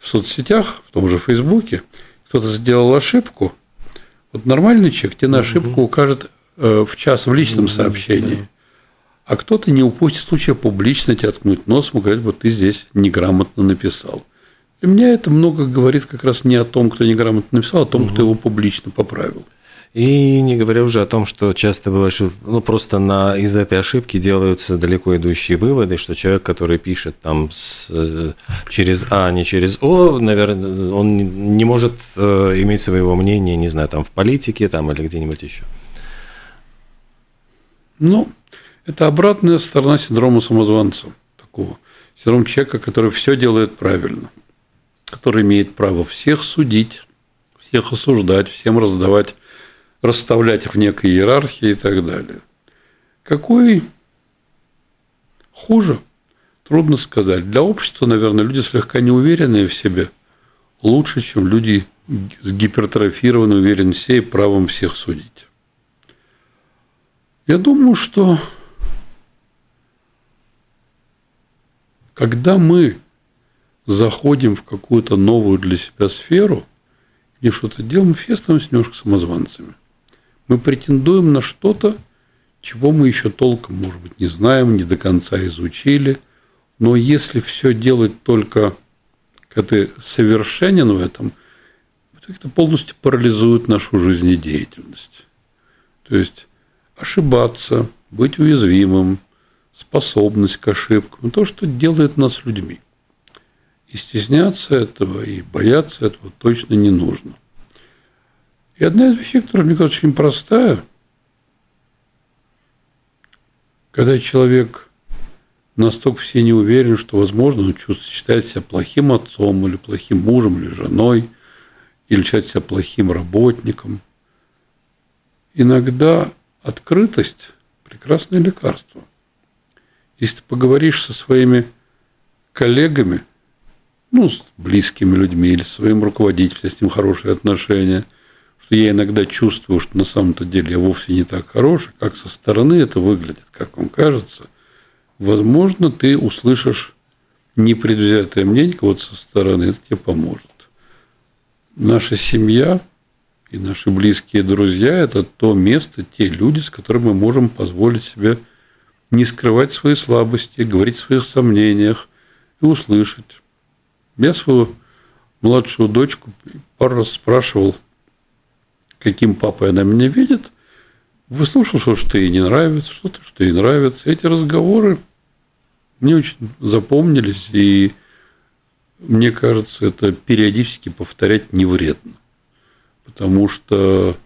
в 0.00 0.08
соцсетях, 0.08 0.82
в 0.88 0.90
том 0.90 1.08
же 1.08 1.18
Фейсбуке, 1.18 1.84
кто-то 2.26 2.50
сделал 2.50 2.92
ошибку, 2.92 3.52
вот 4.32 4.46
нормальный 4.46 4.90
человек 4.90 5.18
тебе 5.18 5.28
на 5.28 5.38
ошибку 5.40 5.82
укажет 5.82 6.30
э, 6.56 6.84
в 6.88 6.96
час 6.96 7.26
в 7.26 7.34
личном 7.34 7.68
сообщении– 7.68 8.48
а 9.30 9.36
кто-то 9.36 9.70
не 9.70 9.84
упустит 9.84 10.22
случая 10.22 10.56
публично 10.56 11.14
тебя 11.14 11.30
ткнуть 11.30 11.68
носом 11.68 12.00
и 12.00 12.02
говорить, 12.02 12.24
вот 12.24 12.40
ты 12.40 12.50
здесь 12.50 12.88
неграмотно 12.94 13.62
написал. 13.62 14.26
Для 14.80 14.90
меня 14.90 15.12
это 15.12 15.30
много 15.30 15.66
говорит 15.66 16.06
как 16.06 16.24
раз 16.24 16.42
не 16.42 16.56
о 16.56 16.64
том, 16.64 16.90
кто 16.90 17.04
неграмотно 17.04 17.58
написал, 17.58 17.82
а 17.82 17.84
о 17.84 17.86
том, 17.86 18.08
кто 18.08 18.22
его 18.22 18.34
публично 18.34 18.90
поправил. 18.90 19.46
И 19.92 20.40
не 20.40 20.56
говоря 20.56 20.84
уже 20.84 21.02
о 21.02 21.06
том, 21.06 21.26
что 21.26 21.52
часто 21.52 21.90
бывает, 21.90 22.12
что 22.12 22.30
ну, 22.44 22.60
просто 22.60 23.00
на, 23.00 23.36
из 23.36 23.56
этой 23.56 23.80
ошибки 23.80 24.20
делаются 24.20 24.78
далеко 24.78 25.16
идущие 25.16 25.58
выводы, 25.58 25.96
что 25.96 26.14
человек, 26.14 26.44
который 26.44 26.78
пишет 26.78 27.20
там 27.20 27.50
с, 27.50 27.88
э, 27.90 28.34
через 28.68 29.06
А, 29.10 29.26
а 29.26 29.30
не 29.32 29.44
через 29.44 29.78
О, 29.80 30.20
наверное, 30.20 30.92
он 30.92 31.56
не 31.56 31.64
может 31.64 31.94
э, 32.14 32.52
иметь 32.58 32.82
своего 32.82 33.16
мнения, 33.16 33.56
не 33.56 33.68
знаю, 33.68 33.88
там 33.88 34.04
в 34.04 34.10
политике 34.10 34.68
там, 34.68 34.92
или 34.92 35.08
где-нибудь 35.08 35.42
еще. 35.42 35.64
Ну, 37.98 38.30
это 38.86 39.08
обратная 39.08 39.58
сторона 39.58 39.98
синдрома 39.98 40.40
самозванца. 40.40 41.08
Такого. 41.36 41.78
Синдром 42.14 42.44
человека, 42.44 42.78
который 42.78 43.10
все 43.10 43.34
делает 43.34 43.76
правильно. 43.76 44.30
Который 45.06 45.42
имеет 45.42 45.74
право 45.74 46.04
всех 46.04 46.44
судить, 46.44 47.02
всех 47.58 47.92
осуждать, 47.92 48.48
всем 48.48 48.78
раздавать, 48.78 49.34
расставлять 50.02 50.66
их 50.66 50.74
в 50.74 50.78
некой 50.78 51.10
иерархии 51.10 51.70
и 51.70 51.74
так 51.74 52.04
далее. 52.04 52.40
Какой 53.22 53.82
хуже 55.52 55.98
Трудно 56.70 56.96
сказать. 56.96 57.50
Для 57.50 57.62
общества, 57.62 58.06
наверное, 58.06 58.44
люди 58.44 58.60
слегка 58.60 59.00
неуверенные 59.00 59.66
в 59.66 59.74
себе 59.74 60.12
лучше, 60.82 61.20
чем 61.20 61.48
люди 61.48 61.84
с 62.06 62.52
гипертрофированной 62.52 63.58
уверенностью 63.58 64.18
и 64.18 64.20
правом 64.20 64.68
всех 64.68 64.94
судить. 64.94 65.48
Я 67.48 67.58
думаю, 67.58 67.96
что 67.96 68.38
когда 72.14 72.56
мы 72.56 72.98
заходим 73.86 74.54
в 74.54 74.62
какую-то 74.62 75.16
новую 75.16 75.58
для 75.58 75.76
себя 75.76 76.08
сферу 76.08 76.64
и 77.40 77.50
что-то 77.50 77.82
делаем, 77.82 78.14
все 78.14 78.36
становимся 78.36 78.68
немножко 78.70 78.94
самозванцами. 78.94 79.74
Мы 80.50 80.58
претендуем 80.58 81.32
на 81.32 81.40
что-то, 81.40 81.96
чего 82.60 82.90
мы 82.90 83.06
еще 83.06 83.30
толком, 83.30 83.76
может 83.76 84.00
быть, 84.00 84.18
не 84.18 84.26
знаем, 84.26 84.76
не 84.76 84.82
до 84.82 84.96
конца 84.96 85.40
изучили. 85.46 86.18
Но 86.80 86.96
если 86.96 87.38
все 87.38 87.72
делать 87.72 88.20
только, 88.24 88.74
когда 89.48 89.68
ты 89.68 89.90
совершенен 90.00 90.88
в 90.88 91.00
этом, 91.00 91.32
это 92.26 92.48
полностью 92.48 92.96
парализует 93.00 93.68
нашу 93.68 94.00
жизнедеятельность. 94.00 95.28
То 96.02 96.16
есть 96.16 96.48
ошибаться, 96.96 97.88
быть 98.10 98.40
уязвимым, 98.40 99.20
способность 99.72 100.56
к 100.56 100.66
ошибкам, 100.66 101.30
то, 101.30 101.44
что 101.44 101.64
делает 101.64 102.16
нас 102.16 102.44
людьми. 102.44 102.80
И 103.86 103.96
стесняться 103.96 104.74
этого, 104.74 105.22
и 105.22 105.42
бояться 105.42 106.06
этого 106.06 106.32
точно 106.38 106.74
не 106.74 106.90
нужно. 106.90 107.36
И 108.80 108.84
одна 108.84 109.10
из 109.10 109.18
вещей, 109.18 109.42
которая, 109.42 109.66
мне 109.66 109.76
кажется, 109.76 109.98
очень 109.98 110.14
простая, 110.14 110.82
когда 113.90 114.18
человек 114.18 114.88
настолько 115.76 116.22
все 116.22 116.42
не 116.42 116.54
уверен, 116.54 116.96
что, 116.96 117.18
возможно, 117.18 117.60
он 117.60 117.74
чувствует, 117.74 118.08
считает 118.08 118.46
себя 118.46 118.62
плохим 118.62 119.12
отцом, 119.12 119.66
или 119.68 119.76
плохим 119.76 120.20
мужем, 120.20 120.62
или 120.62 120.68
женой, 120.68 121.28
или 122.08 122.22
считает 122.22 122.46
себя 122.46 122.62
плохим 122.62 123.12
работником. 123.12 124.00
Иногда 125.52 126.32
открытость– 126.62 127.52
прекрасное 127.84 128.40
лекарство. 128.40 129.02
Если 130.18 130.36
ты 130.36 130.42
поговоришь 130.48 131.04
со 131.04 131.12
своими 131.12 131.66
коллегами, 132.54 133.24
ну, 134.10 134.30
с 134.30 134.42
близкими 134.56 135.16
людьми 135.16 135.50
или 135.50 135.62
своим 135.62 136.02
руководителем, 136.02 136.70
с 136.70 136.80
ним 136.80 136.88
хорошие 136.88 137.34
отношения, 137.34 138.06
что 138.62 138.74
я 138.76 138.90
иногда 138.90 139.26
чувствую, 139.26 139.80
что 139.80 139.96
на 139.98 140.04
самом-то 140.04 140.44
деле 140.44 140.72
я 140.72 140.78
вовсе 140.78 141.12
не 141.12 141.24
так 141.24 141.48
хороший, 141.48 141.92
как 141.98 142.16
со 142.16 142.28
стороны 142.28 142.74
это 142.74 143.00
выглядит, 143.00 143.44
как 143.50 143.76
вам 143.76 143.88
кажется, 143.88 144.46
возможно, 145.18 145.90
ты 145.90 146.16
услышишь 146.16 146.94
непредвзятое 147.56 148.44
мнение 148.44 148.76
кого-то 148.76 149.02
со 149.02 149.16
стороны, 149.16 149.64
это 149.64 149.78
тебе 149.88 149.96
поможет. 149.96 150.50
Наша 151.74 152.16
семья 152.16 152.80
и 153.50 153.58
наши 153.58 153.90
близкие 153.90 154.42
друзья– 154.42 154.96
это 154.98 155.24
то 155.24 155.54
место, 155.54 156.04
те 156.04 156.28
люди, 156.28 156.60
с 156.60 156.70
которыми 156.70 157.06
мы 157.06 157.14
можем 157.14 157.48
позволить 157.48 158.04
себе 158.04 158.38
не 159.10 159.24
скрывать 159.24 159.72
свои 159.72 159.94
слабости, 159.94 160.60
говорить 160.60 160.96
о 160.96 161.00
своих 161.00 161.24
сомнениях 161.24 162.08
и 162.60 162.66
услышать. 162.66 163.40
Я 164.16 164.34
свою 164.34 164.74
младшую 165.40 165.88
дочку 165.88 166.30
пару 166.78 166.98
раз 166.98 167.10
спрашивал, 167.10 167.74
каким 169.00 169.34
папой 169.34 169.70
она 169.70 169.82
меня 169.82 170.06
видит. 170.06 170.52
Выслушал, 171.28 171.80
что, 171.80 171.96
что 171.96 172.18
ей 172.18 172.30
не 172.30 172.42
нравится, 172.42 172.92
что-то, 172.92 173.24
что 173.24 173.42
ей 173.42 173.52
нравится. 173.52 174.08
Эти 174.10 174.26
разговоры 174.26 174.98
мне 175.98 176.16
очень 176.16 176.36
запомнились, 176.60 177.48
и 177.52 177.92
мне 179.00 179.32
кажется, 179.32 179.86
это 179.86 180.12
периодически 180.12 180.88
повторять 180.88 181.52
не 181.52 181.66
вредно 181.66 182.12
потому 183.10 183.48
что 183.48 184.16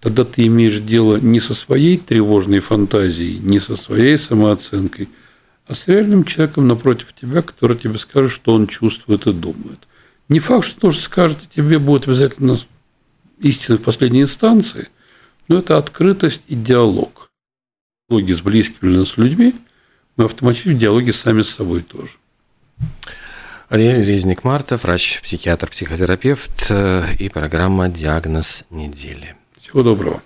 тогда 0.00 0.24
ты 0.24 0.46
имеешь 0.46 0.78
дело 0.78 1.16
не 1.16 1.40
со 1.40 1.54
своей 1.54 1.96
тревожной 1.96 2.60
фантазией, 2.60 3.38
не 3.38 3.58
со 3.58 3.76
своей 3.76 4.18
самооценкой, 4.18 5.08
а 5.66 5.74
с 5.74 5.88
реальным 5.88 6.24
человеком 6.24 6.68
напротив 6.68 7.08
тебя, 7.20 7.42
который 7.42 7.76
тебе 7.76 7.98
скажет, 7.98 8.30
что 8.30 8.54
он 8.54 8.66
чувствует 8.66 9.26
и 9.26 9.32
думает. 9.32 9.80
Не 10.28 10.40
факт, 10.40 10.66
что 10.66 10.80
то, 10.80 10.90
что 10.90 11.02
скажет 11.02 11.38
тебе, 11.54 11.78
будет 11.78 12.06
обязательно 12.06 12.58
истина 13.40 13.78
в 13.78 13.82
последней 13.82 14.22
инстанции, 14.22 14.88
но 15.48 15.58
это 15.58 15.78
открытость 15.78 16.42
и 16.48 16.54
диалог. 16.54 17.30
В 18.08 18.12
диалоге 18.12 18.34
с 18.34 18.40
близкими 18.40 18.90
для 18.90 18.98
нас 19.00 19.16
людьми 19.16 19.54
мы 20.16 20.24
автоматически 20.24 20.70
в 20.70 20.78
диалоге 20.78 21.12
сами 21.12 21.42
с 21.42 21.50
собой 21.50 21.82
тоже. 21.82 22.12
Ариэль 23.68 24.04
Резник 24.04 24.44
Марта, 24.44 24.76
врач-психиатр, 24.76 25.68
психотерапевт 25.68 26.68
э, 26.70 27.14
и 27.18 27.28
программа 27.28 27.88
«Диагноз 27.88 28.64
недели». 28.70 29.36
Всего 29.60 29.82
доброго. 29.82 30.22